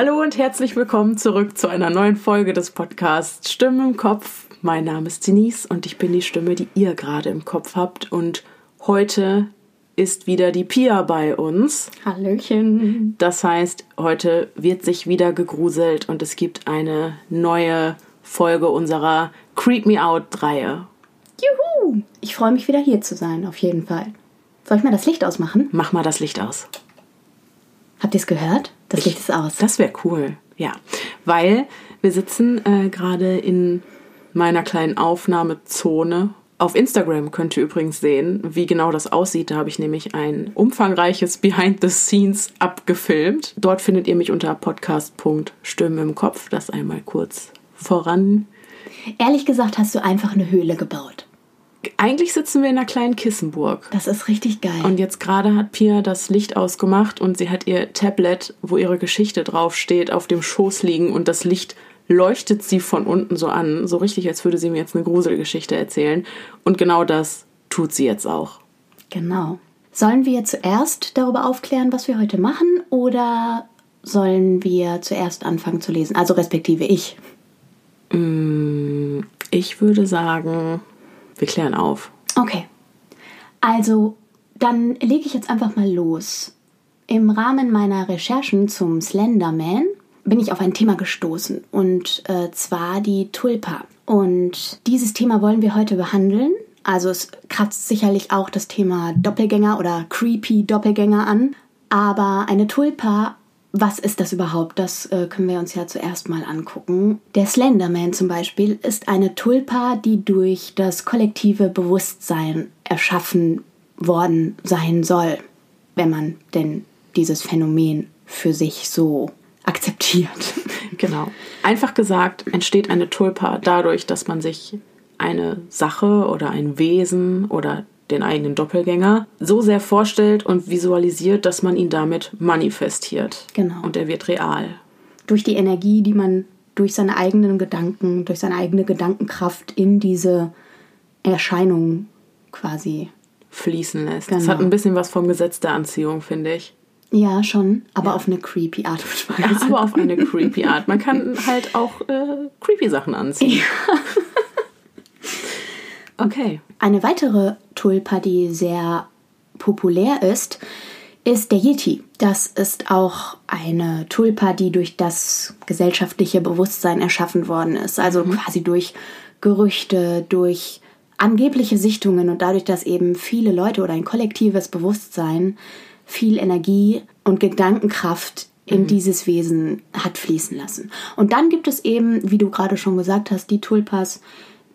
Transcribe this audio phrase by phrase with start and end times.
[0.00, 4.46] Hallo und herzlich willkommen zurück zu einer neuen Folge des Podcasts Stimmen im Kopf.
[4.62, 8.12] Mein Name ist Denise und ich bin die Stimme, die ihr gerade im Kopf habt.
[8.12, 8.44] Und
[8.86, 9.48] heute
[9.96, 11.90] ist wieder die Pia bei uns.
[12.04, 13.16] Hallöchen.
[13.18, 19.84] Das heißt, heute wird sich wieder gegruselt und es gibt eine neue Folge unserer Creep
[19.84, 20.86] Me Out-Reihe.
[21.42, 22.02] Juhu!
[22.20, 24.06] Ich freue mich wieder hier zu sein, auf jeden Fall.
[24.62, 25.68] Soll ich mal das Licht ausmachen?
[25.72, 26.68] Mach mal das Licht aus.
[27.98, 28.70] Habt ihr es gehört?
[28.88, 29.56] Das Licht ist aus.
[29.56, 30.72] Das wäre cool, ja.
[31.24, 31.66] Weil
[32.00, 33.82] wir sitzen äh, gerade in
[34.32, 36.34] meiner kleinen Aufnahmezone.
[36.58, 39.50] Auf Instagram könnt ihr übrigens sehen, wie genau das aussieht.
[39.50, 43.54] Da habe ich nämlich ein umfangreiches Behind the Scenes abgefilmt.
[43.56, 46.48] Dort findet ihr mich unter podcast.stimme im Kopf.
[46.48, 48.48] Das einmal kurz voran.
[49.18, 51.27] Ehrlich gesagt hast du einfach eine Höhle gebaut.
[51.96, 53.88] Eigentlich sitzen wir in einer kleinen Kissenburg.
[53.90, 54.80] Das ist richtig geil.
[54.84, 58.98] Und jetzt gerade hat Pia das Licht ausgemacht und sie hat ihr Tablet, wo ihre
[58.98, 61.76] Geschichte draufsteht, auf dem Schoß liegen und das Licht
[62.08, 65.76] leuchtet sie von unten so an, so richtig, als würde sie mir jetzt eine Gruselgeschichte
[65.76, 66.24] erzählen.
[66.64, 68.60] Und genau das tut sie jetzt auch.
[69.10, 69.58] Genau.
[69.92, 73.68] Sollen wir zuerst darüber aufklären, was wir heute machen, oder
[74.02, 76.16] sollen wir zuerst anfangen zu lesen?
[76.16, 77.16] Also respektive ich.
[78.12, 79.20] Mm,
[79.50, 80.80] ich würde sagen,
[81.40, 82.10] wir klären auf.
[82.36, 82.66] Okay.
[83.60, 84.16] Also,
[84.56, 86.54] dann lege ich jetzt einfach mal los.
[87.06, 89.86] Im Rahmen meiner Recherchen zum Slenderman
[90.24, 93.84] bin ich auf ein Thema gestoßen und äh, zwar die Tulpa.
[94.04, 96.52] Und dieses Thema wollen wir heute behandeln.
[96.82, 101.54] Also es kratzt sicherlich auch das Thema Doppelgänger oder creepy Doppelgänger an.
[101.88, 103.36] Aber eine Tulpa,
[103.80, 104.78] was ist das überhaupt?
[104.78, 107.20] Das äh, können wir uns ja zuerst mal angucken.
[107.34, 113.64] Der Slenderman zum Beispiel ist eine Tulpa, die durch das kollektive Bewusstsein erschaffen
[113.96, 115.38] worden sein soll,
[115.94, 116.84] wenn man denn
[117.16, 119.30] dieses Phänomen für sich so
[119.64, 120.28] akzeptiert.
[120.96, 121.30] Genau.
[121.62, 124.78] Einfach gesagt, entsteht eine Tulpa dadurch, dass man sich
[125.18, 131.62] eine Sache oder ein Wesen oder den eigenen Doppelgänger so sehr vorstellt und visualisiert, dass
[131.62, 133.46] man ihn damit manifestiert.
[133.54, 133.82] Genau.
[133.82, 134.66] Und er wird real.
[135.26, 140.52] Durch die Energie, die man durch seine eigenen Gedanken, durch seine eigene Gedankenkraft in diese
[141.22, 142.06] Erscheinung
[142.52, 143.10] quasi
[143.50, 144.28] fließen lässt.
[144.28, 144.40] Genau.
[144.40, 146.74] Das hat ein bisschen was vom Gesetz der Anziehung, finde ich.
[147.10, 149.54] Ja, schon, aber auf eine creepy Art und Weise.
[149.54, 150.88] Ja, aber auf eine creepy Art.
[150.88, 153.62] Man kann halt auch äh, creepy Sachen anziehen.
[156.18, 156.60] Okay.
[156.78, 159.08] Eine weitere Tulpa, die sehr
[159.58, 160.58] populär ist,
[161.24, 162.02] ist der Yeti.
[162.18, 168.00] Das ist auch eine Tulpa, die durch das gesellschaftliche Bewusstsein erschaffen worden ist.
[168.00, 168.94] Also quasi durch
[169.40, 170.80] Gerüchte, durch
[171.18, 175.56] angebliche Sichtungen und dadurch, dass eben viele Leute oder ein kollektives Bewusstsein
[176.04, 180.90] viel Energie und Gedankenkraft in dieses Wesen hat fließen lassen.
[181.16, 184.20] Und dann gibt es eben, wie du gerade schon gesagt hast, die Tulpas,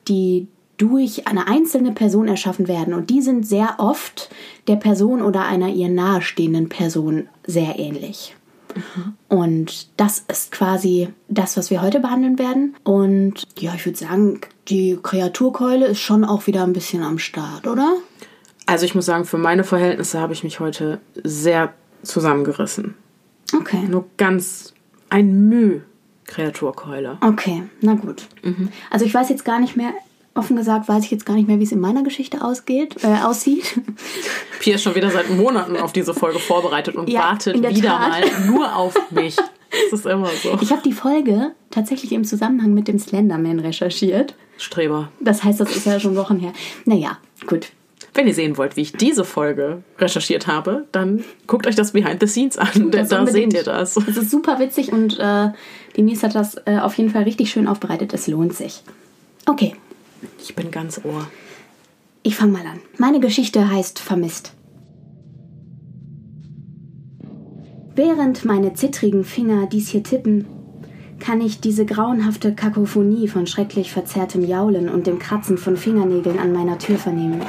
[0.07, 0.47] die
[0.78, 2.94] durch eine einzelne Person erschaffen werden.
[2.94, 4.29] Und die sind sehr oft
[4.67, 8.35] der Person oder einer ihr nahestehenden Person sehr ähnlich.
[9.29, 12.75] Und das ist quasi das, was wir heute behandeln werden.
[12.84, 17.67] Und ja, ich würde sagen, die Kreaturkeule ist schon auch wieder ein bisschen am Start,
[17.67, 17.94] oder?
[18.66, 22.95] Also ich muss sagen, für meine Verhältnisse habe ich mich heute sehr zusammengerissen.
[23.55, 23.84] Okay.
[23.88, 24.73] Nur ganz
[25.09, 25.81] ein Müh
[26.25, 27.17] Kreaturkeule.
[27.22, 28.28] Okay, na gut.
[28.90, 29.94] Also ich weiß jetzt gar nicht mehr,
[30.35, 33.23] offen gesagt, weiß ich jetzt gar nicht mehr, wie es in meiner Geschichte ausgeht, äh,
[33.23, 33.79] aussieht.
[34.59, 38.09] Pia ist schon wieder seit Monaten auf diese Folge vorbereitet und Ja, wartet wieder Tat.
[38.09, 39.35] mal nur auf mich.
[39.91, 40.57] Das ist immer so.
[40.61, 44.35] Ich habe die Folge tatsächlich im Zusammenhang mit dem Slenderman recherchiert.
[44.57, 45.09] Streber.
[45.19, 46.53] Das heißt, das ist ja schon Wochen her.
[46.85, 47.17] Naja,
[47.47, 47.69] gut.
[48.16, 52.19] Wenn ihr sehen wollt, wie ich diese Folge recherchiert habe, dann guckt euch das Behind
[52.19, 52.69] the Scenes an.
[52.75, 53.53] Denn das da unbedingt.
[53.53, 53.97] seht ihr das.
[53.97, 55.49] Es ist super witzig und äh,
[55.97, 58.13] Denise hat das äh, auf jeden Fall richtig schön aufbereitet.
[58.13, 58.83] Es lohnt sich.
[59.47, 59.75] Okay,
[60.40, 61.28] Ich bin ganz ohr.
[62.23, 62.79] ich fange mal an.
[62.97, 64.53] Meine Geschichte heißt Vermisst.
[67.96, 70.46] Während meine zittrigen Finger dies hier tippen,
[71.20, 76.52] kann ich diese grauenhafte Kakophonie von schrecklich verzerrtem Jaulen und dem Kratzen von Fingernägeln an
[76.52, 77.41] meiner Tür vernehmen.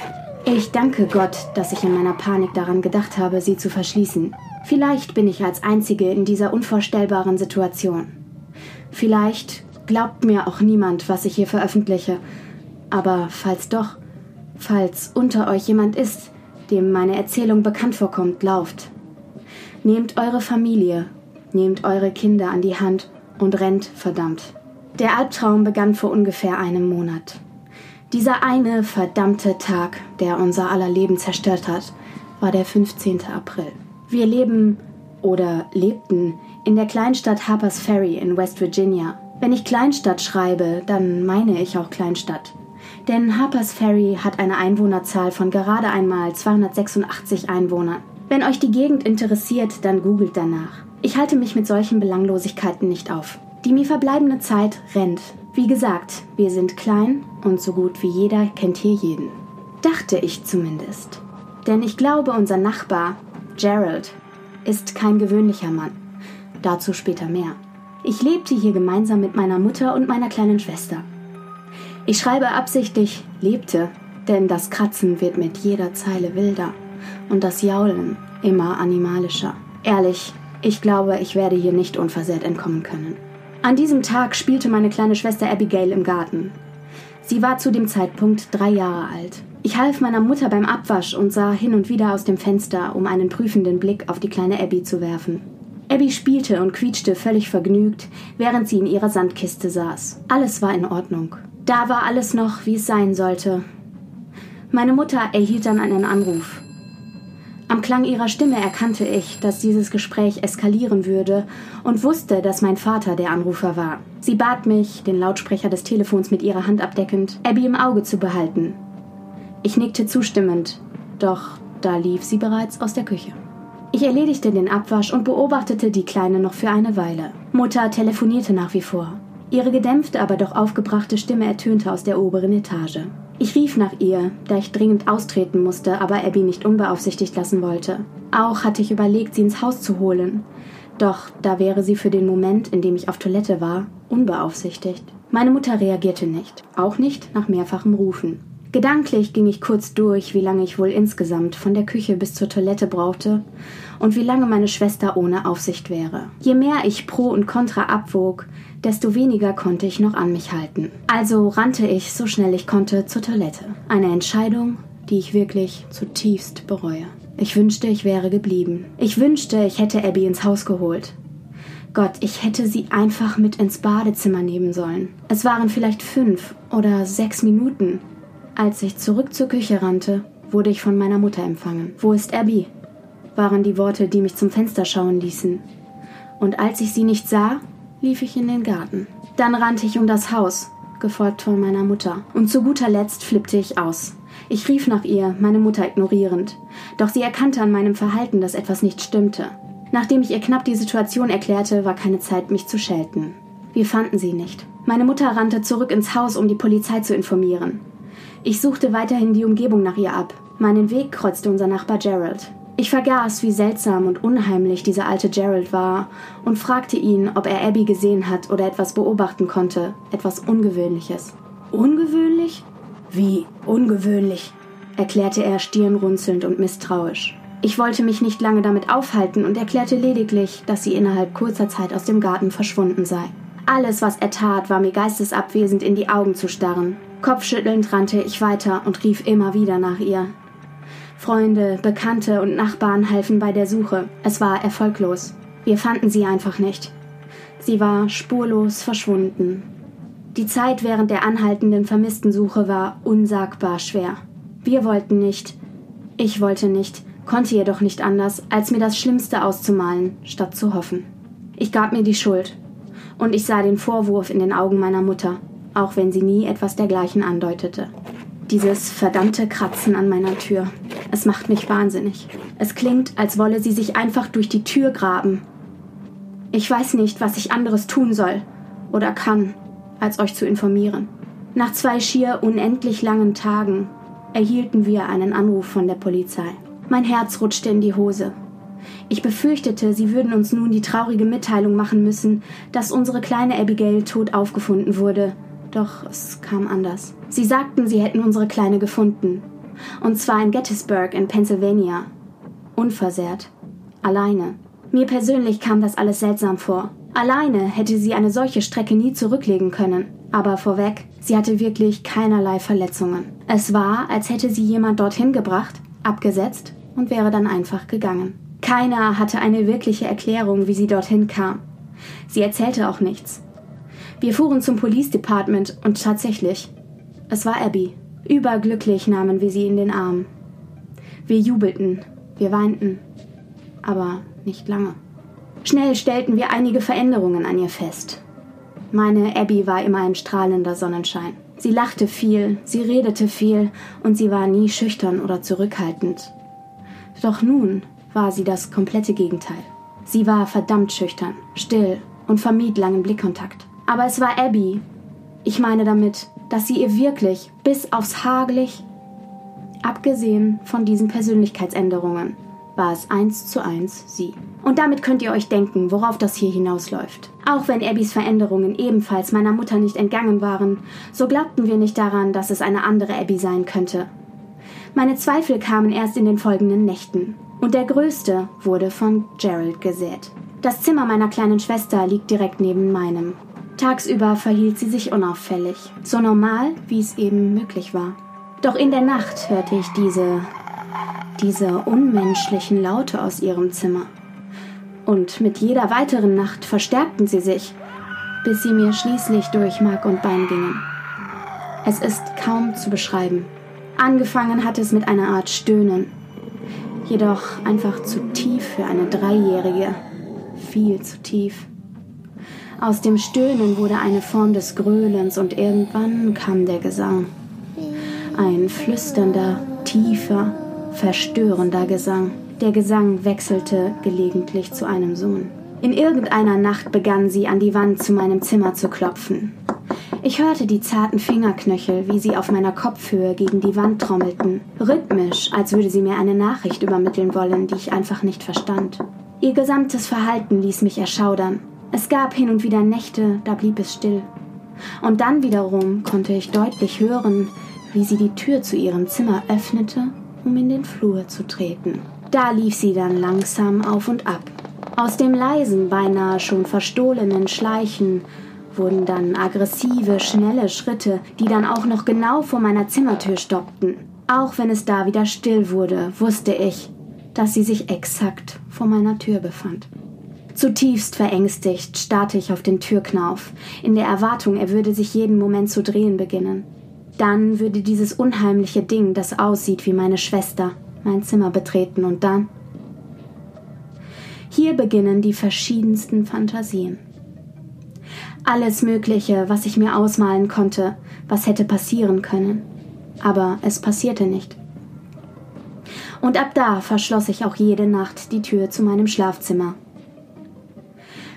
[0.45, 4.37] Ich danke Gott, dass ich in meiner Panik daran gedacht habe, sie zu verschließen.
[4.67, 8.09] Vielleicht bin ich als Einzige in dieser unvorstellbaren Situation.
[8.91, 12.19] Vielleicht glaubt mir auch niemand, was ich hier veröffentliche.
[12.91, 13.97] Aber falls doch,
[14.57, 16.31] falls unter euch jemand ist,
[16.71, 18.91] dem meine Erzählung bekannt vorkommt, lauft.
[19.83, 21.07] Nehmt eure Familie,
[21.53, 24.55] nehmt eure Kinder an die Hand und rennt, verdammt.
[24.99, 27.41] Der Albtraum begann vor ungefähr einem Monat.
[28.13, 31.93] Dieser eine verdammte Tag, der unser aller Leben zerstört hat,
[32.41, 33.27] war der 15.
[33.27, 33.73] April.
[34.09, 34.79] Wir leben
[35.21, 36.35] oder lebten
[36.65, 39.19] in der Kleinstadt Harpers Ferry in West Virginia.
[39.41, 42.55] Wenn ich Kleinstadt schreibe, dann meine ich auch Kleinstadt.
[43.09, 48.03] Denn Harpers Ferry hat eine Einwohnerzahl von gerade einmal 286 Einwohnern.
[48.29, 50.85] Wenn euch die Gegend interessiert, dann googelt danach.
[51.03, 53.39] Ich halte mich mit solchen Belanglosigkeiten nicht auf.
[53.67, 55.21] Die mir verbleibende Zeit rennt.
[55.53, 59.29] Wie gesagt, wir sind klein und so gut wie jeder kennt hier jeden.
[59.83, 61.21] Dachte ich zumindest.
[61.67, 63.17] Denn ich glaube, unser Nachbar,
[63.59, 64.15] Gerald,
[64.65, 65.93] ist kein gewöhnlicher Mann.
[66.63, 67.55] Dazu später mehr.
[68.03, 71.05] Ich lebte hier gemeinsam mit meiner Mutter und meiner kleinen Schwester.
[72.07, 73.89] Ich schreibe absichtlich lebte,
[74.29, 76.75] denn das Kratzen wird mit jeder Zeile wilder
[77.31, 79.55] und das Jaulen immer animalischer.
[79.85, 83.17] Ehrlich, ich glaube, ich werde hier nicht unversehrt entkommen können.
[83.63, 86.53] An diesem Tag spielte meine kleine Schwester Abigail im Garten.
[87.23, 89.43] Sie war zu dem Zeitpunkt drei Jahre alt.
[89.63, 93.07] Ich half meiner Mutter beim Abwasch und sah hin und wieder aus dem Fenster, um
[93.07, 95.41] einen prüfenden Blick auf die kleine Abby zu werfen.
[95.91, 100.21] Abby spielte und quietschte völlig vergnügt, während sie in ihrer Sandkiste saß.
[100.29, 101.37] Alles war in Ordnung.
[101.65, 103.65] Da war alles noch, wie es sein sollte.
[104.71, 106.61] Meine Mutter erhielt dann einen Anruf.
[107.69, 111.47] Am Klang ihrer Stimme erkannte ich, dass dieses Gespräch eskalieren würde
[111.83, 114.01] und wusste, dass mein Vater der Anrufer war.
[114.21, 118.19] Sie bat mich, den Lautsprecher des Telefons mit ihrer Hand abdeckend, Abby im Auge zu
[118.19, 118.75] behalten.
[119.63, 120.79] Ich nickte zustimmend,
[121.19, 123.33] doch da lief sie bereits aus der Küche.
[123.93, 127.31] Ich erledigte den Abwasch und beobachtete die Kleine noch für eine Weile.
[127.53, 129.15] Mutter telefonierte nach wie vor.
[129.55, 132.99] Ihre gedämpfte, aber doch aufgebrachte Stimme ertönte aus der oberen Etage.
[133.39, 138.01] Ich rief nach ihr, da ich dringend austreten musste, aber Abby nicht unbeaufsichtigt lassen wollte.
[138.37, 140.43] Auch hatte ich überlegt, sie ins Haus zu holen.
[140.99, 145.05] Doch da wäre sie für den Moment, in dem ich auf Toilette war, unbeaufsichtigt.
[145.31, 148.41] Meine Mutter reagierte nicht, auch nicht nach mehrfachem Rufen.
[148.75, 152.49] Gedanklich ging ich kurz durch, wie lange ich wohl insgesamt von der Küche bis zur
[152.49, 153.45] Toilette brauchte
[154.01, 156.31] und wie lange meine Schwester ohne Aufsicht wäre.
[156.41, 158.47] Je mehr ich Pro und Contra abwog,
[158.85, 160.93] desto weniger konnte ich noch an mich halten.
[161.07, 163.65] Also rannte ich so schnell ich konnte zur Toilette.
[163.89, 164.79] Eine Entscheidung,
[165.09, 167.07] die ich wirklich zutiefst bereue.
[167.37, 168.85] Ich wünschte, ich wäre geblieben.
[168.99, 171.15] Ich wünschte, ich hätte Abby ins Haus geholt.
[171.93, 175.09] Gott, ich hätte sie einfach mit ins Badezimmer nehmen sollen.
[175.29, 178.01] Es waren vielleicht fünf oder sechs Minuten.
[178.55, 181.95] Als ich zurück zur Küche rannte, wurde ich von meiner Mutter empfangen.
[181.99, 182.67] Wo ist Abby?
[183.37, 185.61] waren die Worte, die mich zum Fenster schauen ließen.
[186.41, 187.61] Und als ich sie nicht sah,
[188.01, 189.07] lief ich in den Garten.
[189.37, 190.71] Dann rannte ich um das Haus,
[191.01, 192.23] gefolgt von meiner Mutter.
[192.35, 194.15] Und zu guter Letzt flippte ich aus.
[194.49, 196.57] Ich rief nach ihr, meine Mutter ignorierend.
[196.97, 199.51] Doch sie erkannte an meinem Verhalten, dass etwas nicht stimmte.
[199.93, 203.35] Nachdem ich ihr knapp die Situation erklärte, war keine Zeit, mich zu schelten.
[203.73, 204.67] Wir fanden sie nicht.
[204.87, 207.81] Meine Mutter rannte zurück ins Haus, um die Polizei zu informieren.
[208.43, 210.35] Ich suchte weiterhin die Umgebung nach ihr ab.
[210.59, 212.53] Meinen Weg kreuzte unser Nachbar Gerald.
[212.77, 216.09] Ich vergaß, wie seltsam und unheimlich dieser alte Gerald war
[216.45, 221.35] und fragte ihn, ob er Abby gesehen hat oder etwas beobachten konnte, etwas Ungewöhnliches.
[221.71, 222.65] Ungewöhnlich?
[223.11, 224.53] Wie ungewöhnlich?
[224.97, 227.37] erklärte er stirnrunzelnd und misstrauisch.
[227.63, 231.95] Ich wollte mich nicht lange damit aufhalten und erklärte lediglich, dass sie innerhalb kurzer Zeit
[231.95, 233.25] aus dem Garten verschwunden sei.
[233.67, 236.97] Alles, was er tat, war mir geistesabwesend in die Augen zu starren.
[237.23, 240.27] Kopfschüttelnd rannte ich weiter und rief immer wieder nach ihr.
[241.25, 244.11] Freunde, Bekannte und Nachbarn halfen bei der Suche.
[244.23, 245.33] Es war erfolglos.
[245.65, 246.93] Wir fanden sie einfach nicht.
[247.61, 249.63] Sie war spurlos verschwunden.
[250.37, 254.19] Die Zeit während der anhaltenden Vermisstensuche war unsagbar schwer.
[254.65, 255.55] Wir wollten nicht,
[256.19, 261.07] ich wollte nicht, konnte jedoch nicht anders, als mir das Schlimmste auszumalen, statt zu hoffen.
[261.57, 262.55] Ich gab mir die Schuld.
[263.17, 265.39] Und ich sah den Vorwurf in den Augen meiner Mutter,
[265.73, 267.89] auch wenn sie nie etwas dergleichen andeutete.
[268.51, 270.67] Dieses verdammte Kratzen an meiner Tür.
[271.11, 272.29] Es macht mich wahnsinnig.
[272.59, 275.41] Es klingt, als wolle sie sich einfach durch die Tür graben.
[276.53, 278.43] Ich weiß nicht, was ich anderes tun soll
[278.93, 279.55] oder kann,
[279.99, 281.09] als euch zu informieren.
[281.55, 283.89] Nach zwei schier unendlich langen Tagen
[284.35, 286.51] erhielten wir einen Anruf von der Polizei.
[286.91, 288.33] Mein Herz rutschte in die Hose.
[289.09, 294.03] Ich befürchtete, sie würden uns nun die traurige Mitteilung machen müssen, dass unsere kleine Abigail
[294.03, 295.33] tot aufgefunden wurde
[295.75, 297.15] doch es kam anders.
[297.35, 299.43] Sie sagten, sie hätten unsere Kleine gefunden.
[300.01, 302.05] Und zwar in Gettysburg in Pennsylvania.
[302.77, 303.51] Unversehrt.
[304.03, 304.55] Alleine.
[304.93, 306.91] Mir persönlich kam das alles seltsam vor.
[307.13, 310.05] Alleine hätte sie eine solche Strecke nie zurücklegen können.
[310.31, 313.25] Aber vorweg, sie hatte wirklich keinerlei Verletzungen.
[313.49, 315.75] Es war, als hätte sie jemand dorthin gebracht,
[316.05, 318.39] abgesetzt und wäre dann einfach gegangen.
[318.61, 321.59] Keiner hatte eine wirkliche Erklärung, wie sie dorthin kam.
[322.29, 323.43] Sie erzählte auch nichts.
[324.21, 326.71] Wir fuhren zum Police Department und tatsächlich,
[327.29, 327.95] es war Abby.
[328.29, 330.27] Überglücklich nahmen wir sie in den Arm.
[331.27, 332.01] Wir jubelten,
[332.39, 332.99] wir weinten,
[333.83, 334.95] aber nicht lange.
[335.65, 338.23] Schnell stellten wir einige Veränderungen an ihr fest.
[338.93, 341.35] Meine Abby war immer ein strahlender Sonnenschein.
[341.57, 343.71] Sie lachte viel, sie redete viel
[344.03, 346.31] und sie war nie schüchtern oder zurückhaltend.
[347.23, 349.65] Doch nun war sie das komplette Gegenteil.
[350.05, 353.67] Sie war verdammt schüchtern, still und vermied langen Blickkontakt.
[353.87, 354.81] Aber es war Abby.
[355.45, 358.85] Ich meine damit, dass sie ihr wirklich bis aufs Hagelig,
[359.83, 362.37] abgesehen von diesen Persönlichkeitsänderungen,
[362.77, 364.35] war es eins zu eins sie.
[364.63, 367.31] Und damit könnt ihr euch denken, worauf das hier hinausläuft.
[367.45, 370.79] Auch wenn Abbys Veränderungen ebenfalls meiner Mutter nicht entgangen waren,
[371.11, 374.07] so glaubten wir nicht daran, dass es eine andere Abby sein könnte.
[374.95, 377.35] Meine Zweifel kamen erst in den folgenden Nächten.
[377.61, 380.31] Und der größte wurde von Gerald gesät.
[380.63, 383.33] Das Zimmer meiner kleinen Schwester liegt direkt neben meinem.
[383.77, 388.15] Tagsüber verhielt sie sich unauffällig, so normal, wie es eben möglich war.
[388.63, 390.41] Doch in der Nacht hörte ich diese,
[391.43, 394.07] diese unmenschlichen Laute aus ihrem Zimmer.
[395.07, 397.75] Und mit jeder weiteren Nacht verstärkten sie sich,
[398.45, 400.81] bis sie mir schließlich durch Mark und Bein gingen.
[401.85, 403.45] Es ist kaum zu beschreiben.
[403.97, 406.11] Angefangen hat es mit einer Art Stöhnen,
[407.07, 409.95] jedoch einfach zu tief für eine Dreijährige,
[410.71, 411.67] viel zu tief.
[412.81, 417.27] Aus dem Stöhnen wurde eine Form des Gröhlens und irgendwann kam der Gesang.
[418.37, 420.53] Ein flüsternder, tiefer,
[420.93, 422.33] verstörender Gesang.
[422.61, 425.51] Der Gesang wechselte gelegentlich zu einem Sohn.
[425.83, 429.53] In irgendeiner Nacht begann sie an die Wand zu meinem Zimmer zu klopfen.
[430.23, 435.51] Ich hörte die zarten Fingerknöchel, wie sie auf meiner Kopfhöhe gegen die Wand trommelten, rhythmisch,
[435.53, 438.99] als würde sie mir eine Nachricht übermitteln wollen, die ich einfach nicht verstand.
[439.41, 441.61] Ihr gesamtes Verhalten ließ mich erschaudern.
[441.95, 444.21] Es gab hin und wieder Nächte, da blieb es still.
[445.01, 447.51] Und dann wiederum konnte ich deutlich hören,
[447.93, 450.09] wie sie die Tür zu ihrem Zimmer öffnete,
[450.45, 452.01] um in den Flur zu treten.
[452.33, 454.43] Da lief sie dann langsam auf und ab.
[454.97, 458.23] Aus dem leisen, beinahe schon verstohlenen Schleichen
[458.75, 463.95] wurden dann aggressive, schnelle Schritte, die dann auch noch genau vor meiner Zimmertür stoppten.
[464.27, 466.91] Auch wenn es da wieder still wurde, wusste ich,
[467.35, 469.87] dass sie sich exakt vor meiner Tür befand.
[470.55, 475.69] Zutiefst verängstigt starrte ich auf den Türknauf, in der Erwartung, er würde sich jeden Moment
[475.69, 476.65] zu drehen beginnen.
[477.19, 482.49] Dann würde dieses unheimliche Ding, das aussieht wie meine Schwester, mein Zimmer betreten und dann.
[484.49, 486.99] Hier beginnen die verschiedensten Fantasien.
[488.45, 490.97] Alles Mögliche, was ich mir ausmalen konnte,
[491.29, 492.63] was hätte passieren können.
[493.21, 494.57] Aber es passierte nicht.
[496.21, 499.75] Und ab da verschloss ich auch jede Nacht die Tür zu meinem Schlafzimmer.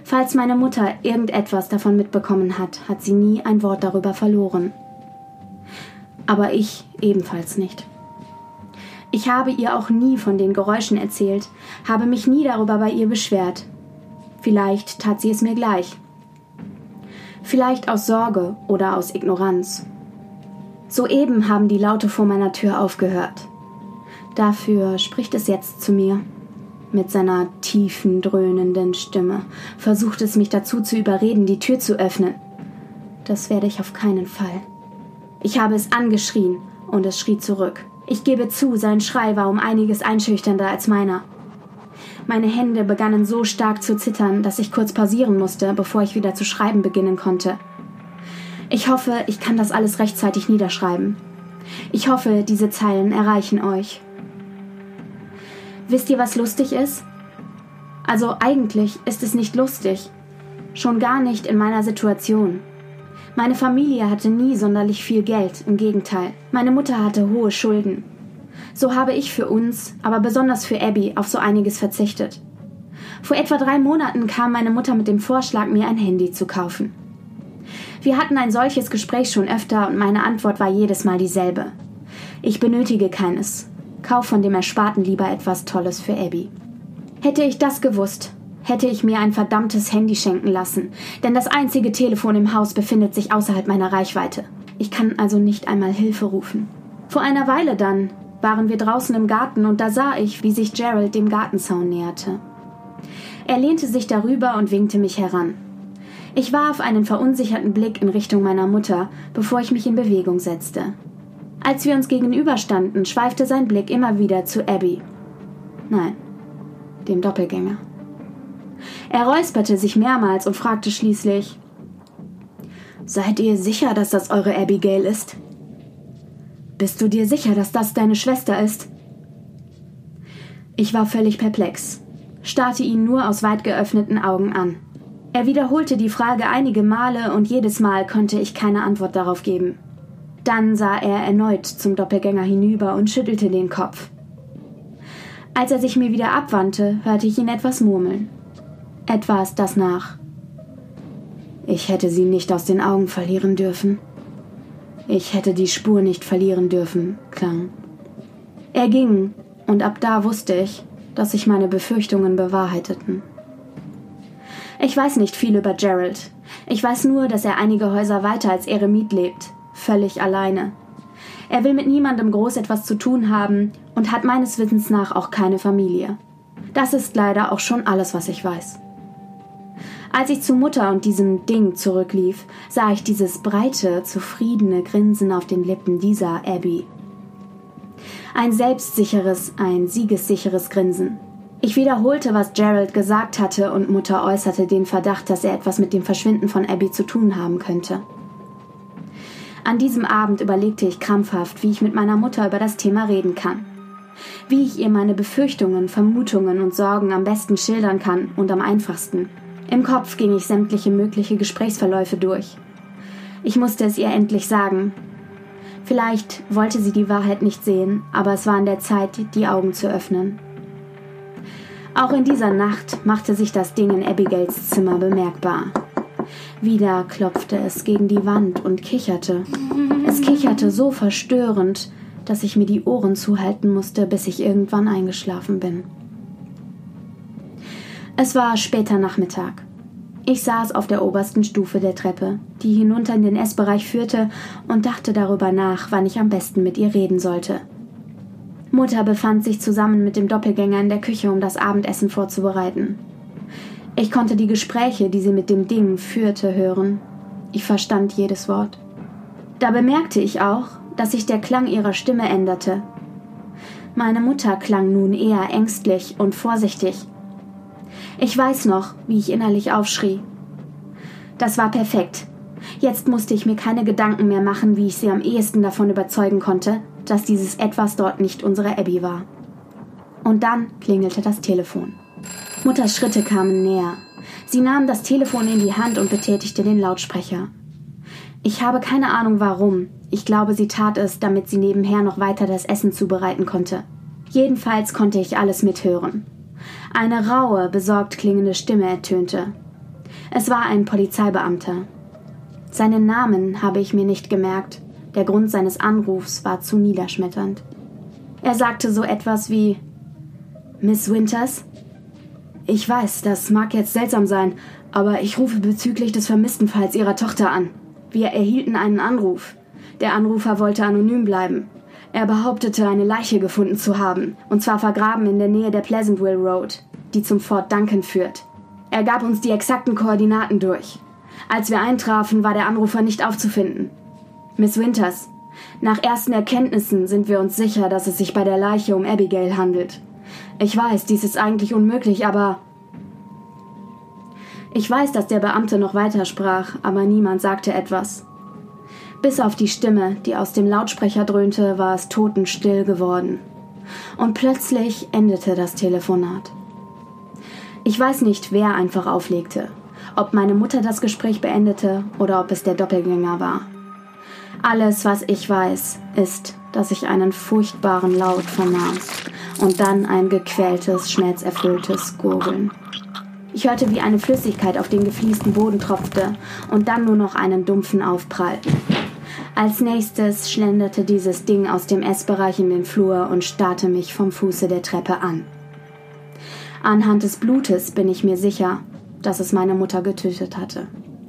[0.07, 4.71] Falls meine Mutter irgendetwas davon mitbekommen hat, hat sie nie ein Wort darüber verloren.
[6.25, 7.85] Aber ich ebenfalls nicht.
[9.11, 11.49] Ich habe ihr auch nie von den Geräuschen erzählt,
[11.85, 13.65] habe mich nie darüber bei ihr beschwert.
[14.39, 15.97] Vielleicht tat sie es mir gleich.
[17.43, 19.85] Vielleicht aus Sorge oder aus Ignoranz.
[20.87, 23.49] Soeben haben die Laute vor meiner Tür aufgehört.
[24.35, 26.21] Dafür spricht es jetzt zu mir.
[26.91, 29.41] Mit seiner tiefen, dröhnenden Stimme
[29.77, 32.35] versucht es mich dazu zu überreden, die Tür zu öffnen.
[33.25, 34.61] Das werde ich auf keinen Fall.
[35.43, 37.85] Ich habe es angeschrien und es schrie zurück.
[38.07, 41.23] Ich gebe zu, sein Schrei war um einiges einschüchternder als meiner.
[42.25, 46.35] Meine Hände begannen so stark zu zittern, dass ich kurz pausieren musste, bevor ich wieder
[46.35, 47.57] zu schreiben beginnen konnte.
[48.69, 51.17] Ich hoffe, ich kann das alles rechtzeitig niederschreiben.
[51.91, 54.01] Ich hoffe, diese Zeilen erreichen euch.
[55.89, 57.03] Wisst ihr, was lustig ist?
[58.05, 60.09] Also eigentlich ist es nicht lustig.
[60.73, 62.59] Schon gar nicht in meiner Situation.
[63.35, 66.31] Meine Familie hatte nie sonderlich viel Geld, im Gegenteil.
[66.51, 68.03] Meine Mutter hatte hohe Schulden.
[68.73, 72.41] So habe ich für uns, aber besonders für Abby, auf so einiges verzichtet.
[73.21, 76.93] Vor etwa drei Monaten kam meine Mutter mit dem Vorschlag, mir ein Handy zu kaufen.
[78.01, 81.71] Wir hatten ein solches Gespräch schon öfter und meine Antwort war jedes Mal dieselbe.
[82.41, 83.69] Ich benötige keines.
[84.07, 86.49] Kauf von dem Ersparten lieber etwas Tolles für Abby.
[87.21, 88.31] Hätte ich das gewusst,
[88.63, 90.91] hätte ich mir ein verdammtes Handy schenken lassen,
[91.23, 94.45] denn das einzige Telefon im Haus befindet sich außerhalb meiner Reichweite.
[94.77, 96.69] Ich kann also nicht einmal Hilfe rufen.
[97.09, 98.11] Vor einer Weile dann
[98.41, 102.39] waren wir draußen im Garten und da sah ich, wie sich Gerald dem Gartenzaun näherte.
[103.45, 105.55] Er lehnte sich darüber und winkte mich heran.
[106.33, 110.93] Ich warf einen verunsicherten Blick in Richtung meiner Mutter, bevor ich mich in Bewegung setzte.
[111.67, 115.01] Als wir uns gegenüberstanden, schweifte sein Blick immer wieder zu Abby.
[115.89, 116.15] Nein,
[117.05, 117.75] dem Doppelgänger.
[119.09, 121.59] Er räusperte sich mehrmals und fragte schließlich
[123.05, 125.35] Seid ihr sicher, dass das eure Abigail ist?
[126.77, 128.87] Bist du dir sicher, dass das deine Schwester ist?
[130.77, 131.99] Ich war völlig perplex.
[132.43, 134.77] starrte ihn nur aus weit geöffneten Augen an.
[135.33, 139.77] Er wiederholte die Frage einige Male und jedes Mal konnte ich keine Antwort darauf geben.
[140.47, 144.09] Dann sah er erneut zum Doppelgänger hinüber und schüttelte den Kopf.
[145.53, 148.29] Als er sich mir wieder abwandte, hörte ich ihn etwas murmeln.
[149.07, 150.17] Etwas, das nach.
[151.65, 153.99] Ich hätte sie nicht aus den Augen verlieren dürfen.
[155.09, 157.67] Ich hätte die Spur nicht verlieren dürfen, klang.
[158.71, 159.33] Er ging,
[159.65, 160.81] und ab da wusste ich,
[161.13, 163.21] dass sich meine Befürchtungen bewahrheiteten.
[164.79, 166.31] Ich weiß nicht viel über Gerald.
[166.69, 170.71] Ich weiß nur, dass er einige Häuser weiter als Eremit lebt, völlig alleine.
[171.49, 175.31] Er will mit niemandem groß etwas zu tun haben und hat meines Wissens nach auch
[175.31, 176.17] keine Familie.
[176.73, 178.79] Das ist leider auch schon alles, was ich weiß.
[180.11, 185.45] Als ich zu Mutter und diesem Ding zurücklief, sah ich dieses breite, zufriedene Grinsen auf
[185.45, 186.85] den Lippen dieser Abby.
[188.33, 191.19] Ein selbstsicheres, ein siegessicheres Grinsen.
[191.61, 195.91] Ich wiederholte, was Gerald gesagt hatte, und Mutter äußerte den Verdacht, dass er etwas mit
[195.93, 198.01] dem Verschwinden von Abby zu tun haben könnte.
[199.67, 203.35] An diesem Abend überlegte ich krampfhaft, wie ich mit meiner Mutter über das Thema reden
[203.35, 203.65] kann.
[204.47, 209.27] Wie ich ihr meine Befürchtungen, Vermutungen und Sorgen am besten schildern kann und am einfachsten.
[209.69, 212.55] Im Kopf ging ich sämtliche mögliche Gesprächsverläufe durch.
[213.43, 214.93] Ich musste es ihr endlich sagen.
[215.83, 219.73] Vielleicht wollte sie die Wahrheit nicht sehen, aber es war an der Zeit, die Augen
[219.73, 220.39] zu öffnen.
[221.93, 225.73] Auch in dieser Nacht machte sich das Ding in Abigails Zimmer bemerkbar.
[226.61, 229.43] Wieder klopfte es gegen die Wand und kicherte.
[230.07, 231.91] Es kicherte so verstörend,
[232.25, 235.83] dass ich mir die Ohren zuhalten musste, bis ich irgendwann eingeschlafen bin.
[238.17, 239.63] Es war später Nachmittag.
[240.25, 244.29] Ich saß auf der obersten Stufe der Treppe, die hinunter in den Essbereich führte,
[244.67, 247.61] und dachte darüber nach, wann ich am besten mit ihr reden sollte.
[248.71, 252.99] Mutter befand sich zusammen mit dem Doppelgänger in der Küche, um das Abendessen vorzubereiten.
[253.99, 257.01] Ich konnte die Gespräche, die sie mit dem Ding führte, hören.
[257.51, 258.77] Ich verstand jedes Wort.
[259.59, 262.83] Da bemerkte ich auch, dass sich der Klang ihrer Stimme änderte.
[263.95, 267.07] Meine Mutter klang nun eher ängstlich und vorsichtig,
[268.19, 270.19] ich weiß noch, wie ich innerlich aufschrie.
[271.37, 272.27] Das war perfekt.
[272.79, 276.39] Jetzt musste ich mir keine Gedanken mehr machen, wie ich sie am ehesten davon überzeugen
[276.39, 279.23] konnte, dass dieses etwas dort nicht unsere Abby war.
[280.23, 281.93] Und dann klingelte das Telefon.
[282.63, 283.93] Mutters Schritte kamen näher.
[284.45, 287.49] Sie nahm das Telefon in die Hand und betätigte den Lautsprecher.
[288.43, 289.87] Ich habe keine Ahnung warum.
[290.09, 293.83] Ich glaube, sie tat es, damit sie nebenher noch weiter das Essen zubereiten konnte.
[294.29, 296.25] Jedenfalls konnte ich alles mithören.
[296.93, 299.53] Eine raue, besorgt klingende Stimme ertönte.
[300.31, 301.83] Es war ein Polizeibeamter.
[302.71, 304.81] Seinen Namen habe ich mir nicht gemerkt.
[305.15, 307.61] Der Grund seines Anrufs war zu niederschmetternd.
[308.41, 309.77] Er sagte so etwas wie
[310.79, 311.63] Miss Winters?
[312.69, 314.55] Ich weiß, das mag jetzt seltsam sein,
[314.91, 317.69] aber ich rufe bezüglich des vermissten Falls Ihrer Tochter an.
[318.11, 319.55] Wir erhielten einen Anruf.
[320.01, 321.69] Der Anrufer wollte anonym bleiben.
[322.11, 326.35] Er behauptete, eine Leiche gefunden zu haben, und zwar vergraben in der Nähe der Pleasantville
[326.35, 328.43] Road, die zum Fort Duncan führt.
[328.91, 330.99] Er gab uns die exakten Koordinaten durch.
[331.47, 333.91] Als wir eintrafen, war der Anrufer nicht aufzufinden.
[334.57, 335.29] Miss Winters,
[335.79, 339.55] nach ersten Erkenntnissen sind wir uns sicher, dass es sich bei der Leiche um Abigail
[339.55, 340.01] handelt.
[340.59, 342.59] Ich weiß, dies ist eigentlich unmöglich, aber.
[344.73, 348.25] Ich weiß, dass der Beamte noch weitersprach, aber niemand sagte etwas.
[349.21, 353.39] Bis auf die Stimme, die aus dem Lautsprecher dröhnte, war es totenstill geworden.
[354.17, 356.51] Und plötzlich endete das Telefonat.
[357.83, 359.69] Ich weiß nicht, wer einfach auflegte,
[360.15, 363.61] ob meine Mutter das Gespräch beendete oder ob es der Doppelgänger war.
[364.61, 368.97] Alles, was ich weiß, ist, dass ich einen furchtbaren Laut vernahm
[369.59, 372.71] und dann ein gequältes, schmerzerfülltes Gurgeln.
[373.53, 376.35] Ich hörte, wie eine Flüssigkeit auf den gefliesten Boden tropfte
[376.69, 378.59] und dann nur noch einen dumpfen Aufprall.
[379.55, 384.31] Als nächstes schlenderte dieses Ding aus dem Essbereich in den Flur und starrte mich vom
[384.31, 385.45] Fuße der Treppe an.
[386.83, 388.81] Anhand des Blutes bin ich mir sicher,
[389.23, 390.87] dass es meine Mutter getötet hatte.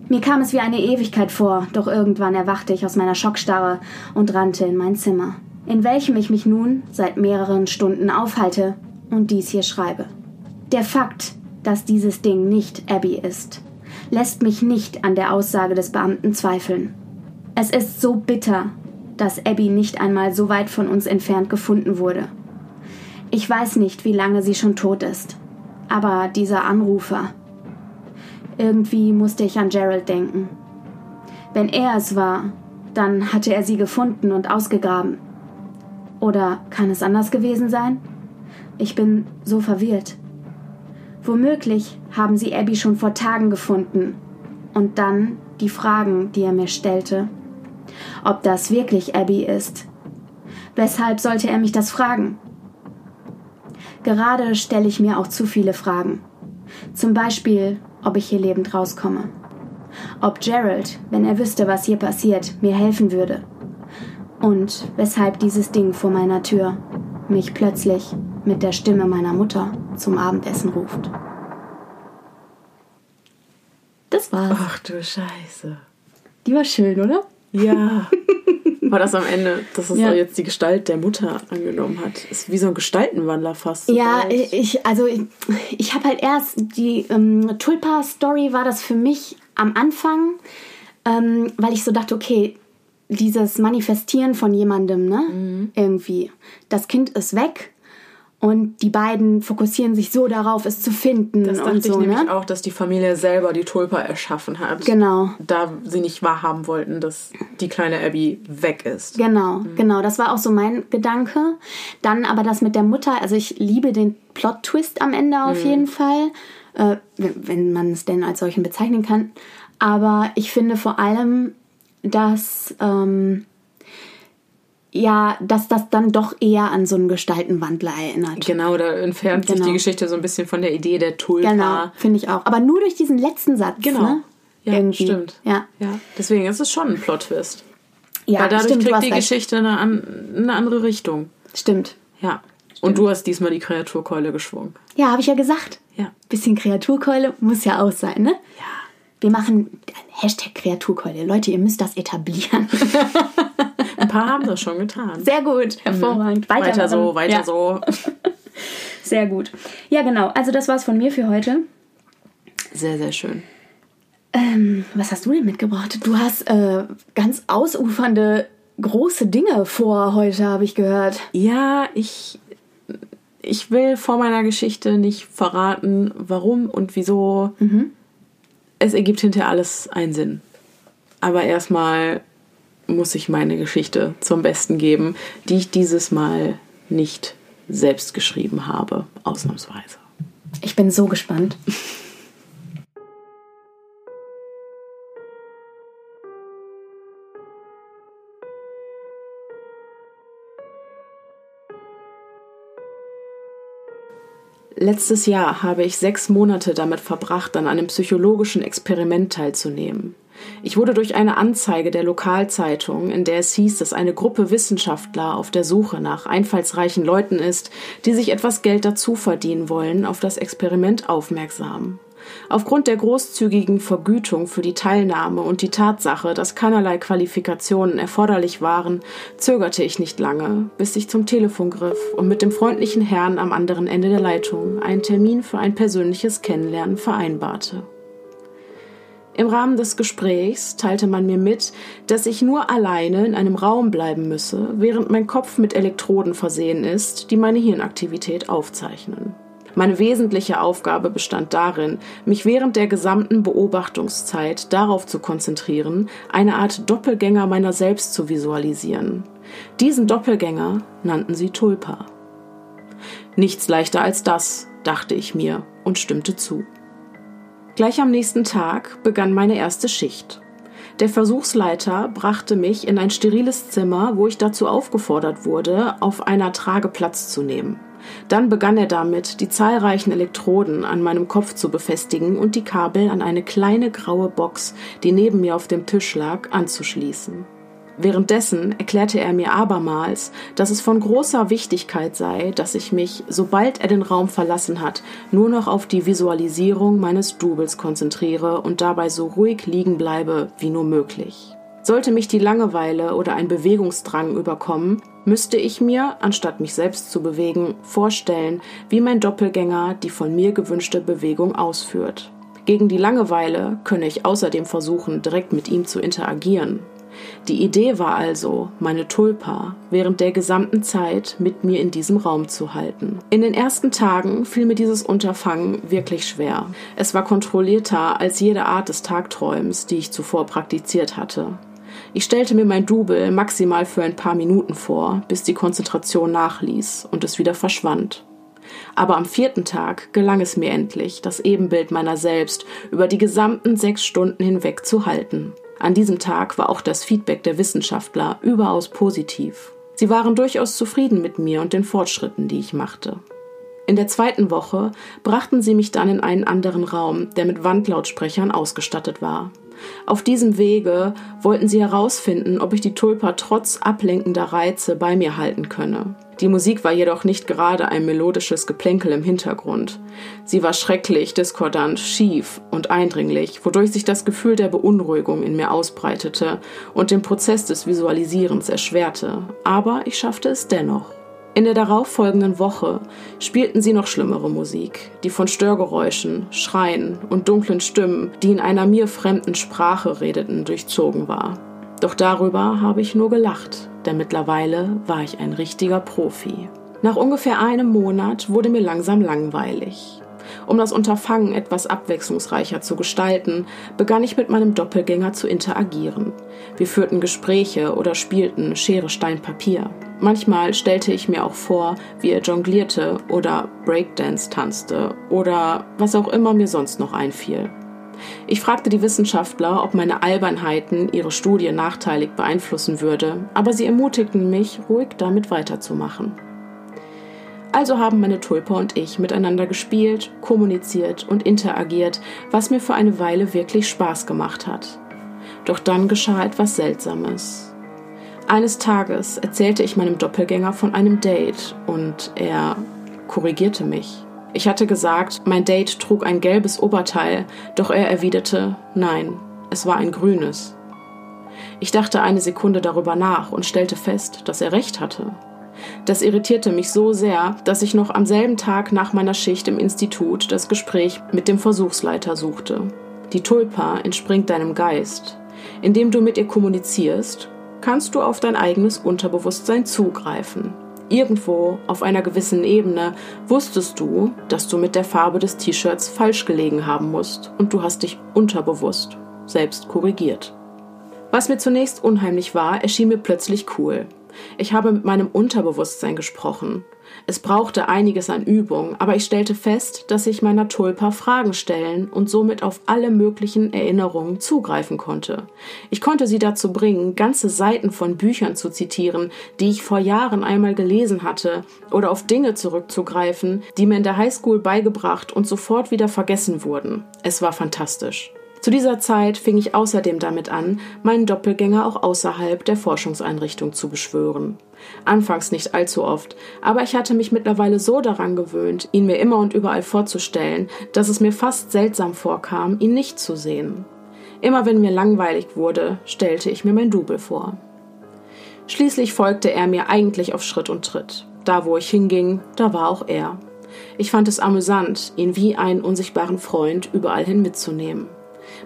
[0.08, 3.80] Mir kam es wie eine Ewigkeit vor, doch irgendwann erwachte ich aus meiner Schockstarre
[4.14, 8.74] und rannte in mein Zimmer, in welchem ich mich nun seit mehreren Stunden aufhalte
[9.10, 10.06] und dies hier schreibe.
[10.72, 13.60] Der Fakt, dass dieses Ding nicht Abby ist,
[14.10, 16.94] lässt mich nicht an der Aussage des Beamten zweifeln.
[17.54, 18.66] Es ist so bitter,
[19.18, 22.28] dass Abby nicht einmal so weit von uns entfernt gefunden wurde.
[23.30, 25.36] Ich weiß nicht, wie lange sie schon tot ist.
[25.88, 27.34] Aber dieser Anrufer.
[28.58, 30.48] Irgendwie musste ich an Gerald denken.
[31.54, 32.52] Wenn er es war,
[32.92, 35.18] dann hatte er sie gefunden und ausgegraben.
[36.20, 38.00] Oder kann es anders gewesen sein?
[38.76, 40.16] Ich bin so verwirrt.
[41.22, 44.16] Womöglich haben sie Abby schon vor Tagen gefunden.
[44.74, 47.28] Und dann die Fragen, die er mir stellte.
[48.24, 49.86] Ob das wirklich Abby ist.
[50.74, 52.38] Weshalb sollte er mich das fragen?
[54.02, 56.20] Gerade stelle ich mir auch zu viele Fragen.
[56.94, 59.28] Zum Beispiel, ob ich hier lebend rauskomme.
[60.20, 63.44] Ob Gerald, wenn er wüsste, was hier passiert, mir helfen würde.
[64.40, 66.76] Und weshalb dieses Ding vor meiner Tür
[67.28, 71.10] mich plötzlich mit der Stimme meiner Mutter zum Abendessen ruft.
[74.10, 74.56] Das war's.
[74.58, 75.76] Ach du Scheiße.
[76.46, 77.22] Die war schön, oder?
[77.52, 78.08] Ja.
[78.92, 80.12] War das am Ende, dass es Ja.
[80.12, 82.24] jetzt die Gestalt der Mutter angenommen hat?
[82.30, 83.88] Ist wie so ein Gestaltenwandler fast.
[83.88, 85.20] Ja, ich, also ich,
[85.76, 90.34] ich habe halt erst die ähm, Tulpa-Story war das für mich am Anfang,
[91.04, 92.56] ähm, weil ich so dachte, okay,
[93.08, 95.22] dieses Manifestieren von jemandem, ne?
[95.30, 95.72] Mhm.
[95.74, 96.30] Irgendwie.
[96.68, 97.72] Das Kind ist weg
[98.40, 102.06] und die beiden fokussieren sich so darauf, es zu finden Das dachte und so, ich
[102.06, 102.32] nämlich ne?
[102.34, 104.84] auch, dass die Familie selber die Tulpa erschaffen hat.
[104.84, 105.30] Genau.
[105.40, 109.18] Da sie nicht wahrhaben wollten, dass die kleine Abby weg ist.
[109.18, 109.74] Genau, Mhm.
[109.74, 110.02] genau.
[110.02, 111.56] Das war auch so mein Gedanke.
[112.00, 113.20] Dann aber das mit der Mutter.
[113.20, 115.70] Also ich liebe den Plot-Twist am Ende auf Mhm.
[115.70, 116.30] jeden Fall,
[116.74, 119.32] äh, wenn, man es denn als solchen bezeichnen kann.
[119.80, 121.54] Aber ich finde vor allem,
[122.04, 123.46] dass ähm,
[124.90, 128.44] ja, dass das dann doch eher an so einen Gestaltenwandler erinnert.
[128.46, 129.66] Genau, da entfernt sich Genau.
[129.66, 131.50] die Geschichte so ein bisschen von der Idee der Tulpa.
[131.50, 132.46] Genau, finde ich auch.
[132.46, 133.76] Aber nur durch diesen letzten Satz.
[133.82, 134.00] Genau.
[134.02, 134.22] Ne?
[134.64, 135.04] Ja, Irgendwie.
[135.04, 135.40] stimmt.
[135.44, 137.64] Ja, Ja, deswegen ist es schon ein Plot-Twist.
[138.26, 139.10] ja Weil dadurch stimmt, kriegt die.
[139.10, 141.30] Geschichte eine, eine andere Richtung.
[141.54, 141.94] Stimmt.
[142.20, 142.42] Ja.
[142.80, 144.74] Und du hast diesmal die Kreaturkeule geschwungen.
[144.96, 145.80] Ja, habe ich ja gesagt.
[145.96, 146.12] Ja.
[146.28, 148.30] Bisschen Kreaturkeule muss ja auch sein, ne?
[148.58, 148.64] Ja.
[149.20, 151.24] Wir machen Hashtag Kreaturkeule.
[151.24, 152.68] Leute, ihr müsst das etablieren.
[154.08, 155.22] Ein paar haben das schon getan.
[155.24, 156.48] Sehr gut, hervorragend.
[156.48, 156.70] Weiter, Mhm.
[156.70, 157.80] Weiter so, weiter ja, so.
[159.02, 159.52] Sehr gut.
[159.88, 160.28] Ja, genau.
[160.28, 161.60] Also das war's von mir für heute.
[162.72, 163.42] Sehr, sehr schön.
[164.32, 165.98] Ähm, was hast du denn mitgebracht?
[166.04, 168.46] Du hast äh, ganz ausufernde
[168.80, 171.18] große Dinge vor heute, habe ich gehört.
[171.32, 172.38] Ja, ich,
[173.42, 177.54] ich will vor meiner Geschichte nicht verraten, warum und wieso.
[178.78, 180.40] Es ergibt hinterher alles einen Sinn.
[181.20, 182.20] Aber erstmal
[182.88, 185.14] muss ich meine Geschichte zum Besten geben,
[185.48, 187.34] die ich dieses Mal nicht
[187.68, 189.98] selbst geschrieben habe, ausnahmsweise.
[190.62, 191.56] Ich bin so gespannt.
[204.80, 210.14] Letztes Jahr habe ich sechs Monate damit verbracht, an einem psychologischen Experiment teilzunehmen.
[210.62, 215.36] Ich wurde durch eine Anzeige der Lokalzeitung, in der es hieß, dass eine Gruppe Wissenschaftler
[215.36, 217.70] auf der Suche nach einfallsreichen Leuten ist,
[218.04, 221.98] die sich etwas Geld dazu verdienen wollen, auf das Experiment aufmerksam.
[222.48, 229.00] Aufgrund der großzügigen Vergütung für die Teilnahme und die Tatsache, dass keinerlei Qualifikationen erforderlich waren,
[229.36, 233.52] zögerte ich nicht lange, bis ich zum Telefon griff und mit dem freundlichen Herrn am
[233.52, 237.82] anderen Ende der Leitung einen Termin für ein persönliches Kennenlernen vereinbarte.
[239.38, 241.72] Im Rahmen des Gesprächs teilte man mir mit,
[242.08, 246.82] dass ich nur alleine in einem Raum bleiben müsse, während mein Kopf mit Elektroden versehen
[246.82, 249.36] ist, die meine Hirnaktivität aufzeichnen.
[249.76, 256.90] Meine wesentliche Aufgabe bestand darin, mich während der gesamten Beobachtungszeit darauf zu konzentrieren, eine Art
[256.90, 259.22] Doppelgänger meiner selbst zu visualisieren.
[259.78, 262.06] Diesen Doppelgänger nannten sie Tulpa.
[263.36, 266.64] Nichts leichter als das, dachte ich mir und stimmte zu.
[267.78, 270.40] Gleich am nächsten Tag begann meine erste Schicht.
[270.98, 276.52] Der Versuchsleiter brachte mich in ein steriles Zimmer, wo ich dazu aufgefordert wurde, auf einer
[276.52, 277.78] Trage Platz zu nehmen.
[278.26, 283.10] Dann begann er damit, die zahlreichen Elektroden an meinem Kopf zu befestigen und die Kabel
[283.10, 287.46] an eine kleine graue Box, die neben mir auf dem Tisch lag, anzuschließen.
[288.00, 293.80] Währenddessen erklärte er mir abermals, dass es von großer Wichtigkeit sei, dass ich mich, sobald
[293.80, 299.08] er den Raum verlassen hat, nur noch auf die Visualisierung meines Doubles konzentriere und dabei
[299.08, 301.56] so ruhig liegen bleibe wie nur möglich.
[301.82, 307.22] Sollte mich die Langeweile oder ein Bewegungsdrang überkommen, müsste ich mir, anstatt mich selbst zu
[307.22, 312.30] bewegen, vorstellen, wie mein Doppelgänger die von mir gewünschte Bewegung ausführt.
[312.64, 316.80] Gegen die Langeweile könne ich außerdem versuchen, direkt mit ihm zu interagieren.
[317.48, 322.48] Die Idee war also, meine Tulpa während der gesamten Zeit mit mir in diesem Raum
[322.48, 323.20] zu halten.
[323.30, 326.66] In den ersten Tagen fiel mir dieses Unterfangen wirklich schwer.
[326.96, 331.58] Es war kontrollierter als jede Art des Tagträumens, die ich zuvor praktiziert hatte.
[332.12, 337.08] Ich stellte mir mein Double maximal für ein paar Minuten vor, bis die Konzentration nachließ
[337.10, 338.24] und es wieder verschwand.
[338.94, 343.76] Aber am vierten Tag gelang es mir endlich, das Ebenbild meiner selbst über die gesamten
[343.76, 345.52] sechs Stunden hinweg zu halten.
[345.80, 349.72] An diesem Tag war auch das Feedback der Wissenschaftler überaus positiv.
[349.94, 353.18] Sie waren durchaus zufrieden mit mir und den Fortschritten, die ich machte.
[353.86, 358.50] In der zweiten Woche brachten sie mich dann in einen anderen Raum, der mit Wandlautsprechern
[358.50, 359.50] ausgestattet war.
[360.06, 365.36] Auf diesem Wege wollten sie herausfinden, ob ich die Tulpa trotz ablenkender Reize bei mir
[365.36, 366.16] halten könne.
[366.40, 369.98] Die Musik war jedoch nicht gerade ein melodisches Geplänkel im Hintergrund.
[370.44, 375.72] Sie war schrecklich, diskordant, schief und eindringlich, wodurch sich das Gefühl der Beunruhigung in mir
[375.72, 376.60] ausbreitete
[376.94, 379.42] und den Prozess des Visualisierens erschwerte.
[379.64, 381.06] Aber ich schaffte es dennoch.
[381.54, 383.00] In der darauffolgenden Woche
[383.40, 388.86] spielten sie noch schlimmere Musik, die von Störgeräuschen, Schreien und dunklen Stimmen, die in einer
[388.86, 391.58] mir fremden Sprache redeten, durchzogen war.
[392.00, 396.68] Doch darüber habe ich nur gelacht, denn mittlerweile war ich ein richtiger Profi.
[397.02, 400.20] Nach ungefähr einem Monat wurde mir langsam langweilig.
[400.66, 406.32] Um das Unterfangen etwas abwechslungsreicher zu gestalten, begann ich mit meinem Doppelgänger zu interagieren.
[406.76, 409.90] Wir führten Gespräche oder spielten Schere, Stein, Papier.
[410.20, 416.28] Manchmal stellte ich mir auch vor, wie er jonglierte oder Breakdance tanzte oder was auch
[416.28, 417.70] immer mir sonst noch einfiel.
[418.46, 424.50] Ich fragte die Wissenschaftler, ob meine Albernheiten ihre Studie nachteilig beeinflussen würde, aber sie ermutigten
[424.50, 426.32] mich, ruhig damit weiterzumachen.
[427.72, 433.18] Also haben meine Tulpe und ich miteinander gespielt, kommuniziert und interagiert, was mir für eine
[433.18, 434.98] Weile wirklich Spaß gemacht hat.
[435.64, 437.74] Doch dann geschah etwas Seltsames.
[438.46, 442.76] Eines Tages erzählte ich meinem Doppelgänger von einem Date und er
[443.26, 444.24] korrigierte mich.
[444.54, 449.38] Ich hatte gesagt, mein Date trug ein gelbes Oberteil, doch er erwiderte, nein,
[449.70, 450.74] es war ein grünes.
[451.80, 455.32] Ich dachte eine Sekunde darüber nach und stellte fest, dass er recht hatte.
[456.06, 459.78] Das irritierte mich so sehr, dass ich noch am selben Tag nach meiner Schicht im
[459.78, 462.88] Institut das Gespräch mit dem Versuchsleiter suchte.
[463.32, 465.38] Die Tulpa entspringt deinem Geist.
[465.82, 467.48] Indem du mit ihr kommunizierst,
[467.80, 470.72] kannst du auf dein eigenes Unterbewusstsein zugreifen.
[471.08, 473.14] Irgendwo auf einer gewissen Ebene
[473.46, 477.82] wusstest du, dass du mit der Farbe des T-Shirts falsch gelegen haben musst und du
[477.82, 479.16] hast dich unterbewusst
[479.46, 480.54] selbst korrigiert.
[481.30, 484.06] Was mir zunächst unheimlich war, erschien mir plötzlich cool.
[484.56, 486.84] Ich habe mit meinem Unterbewusstsein gesprochen.
[487.26, 492.08] Es brauchte einiges an Übung, aber ich stellte fest, dass ich meiner Tulpa Fragen stellen
[492.08, 495.44] und somit auf alle möglichen Erinnerungen zugreifen konnte.
[495.90, 500.44] Ich konnte sie dazu bringen, ganze Seiten von Büchern zu zitieren, die ich vor Jahren
[500.44, 505.90] einmal gelesen hatte, oder auf Dinge zurückzugreifen, die mir in der Highschool beigebracht und sofort
[505.90, 507.04] wieder vergessen wurden.
[507.22, 508.32] Es war fantastisch.
[508.60, 513.88] Zu dieser Zeit fing ich außerdem damit an, meinen Doppelgänger auch außerhalb der Forschungseinrichtung zu
[513.88, 514.58] beschwören.
[515.04, 519.36] Anfangs nicht allzu oft, aber ich hatte mich mittlerweile so daran gewöhnt, ihn mir immer
[519.36, 523.84] und überall vorzustellen, dass es mir fast seltsam vorkam, ihn nicht zu sehen.
[524.40, 527.56] Immer wenn mir langweilig wurde, stellte ich mir mein Double vor.
[528.66, 531.26] Schließlich folgte er mir eigentlich auf Schritt und Tritt.
[531.44, 533.38] Da, wo ich hinging, da war auch er.
[533.96, 538.06] Ich fand es amüsant, ihn wie einen unsichtbaren Freund überall hin mitzunehmen.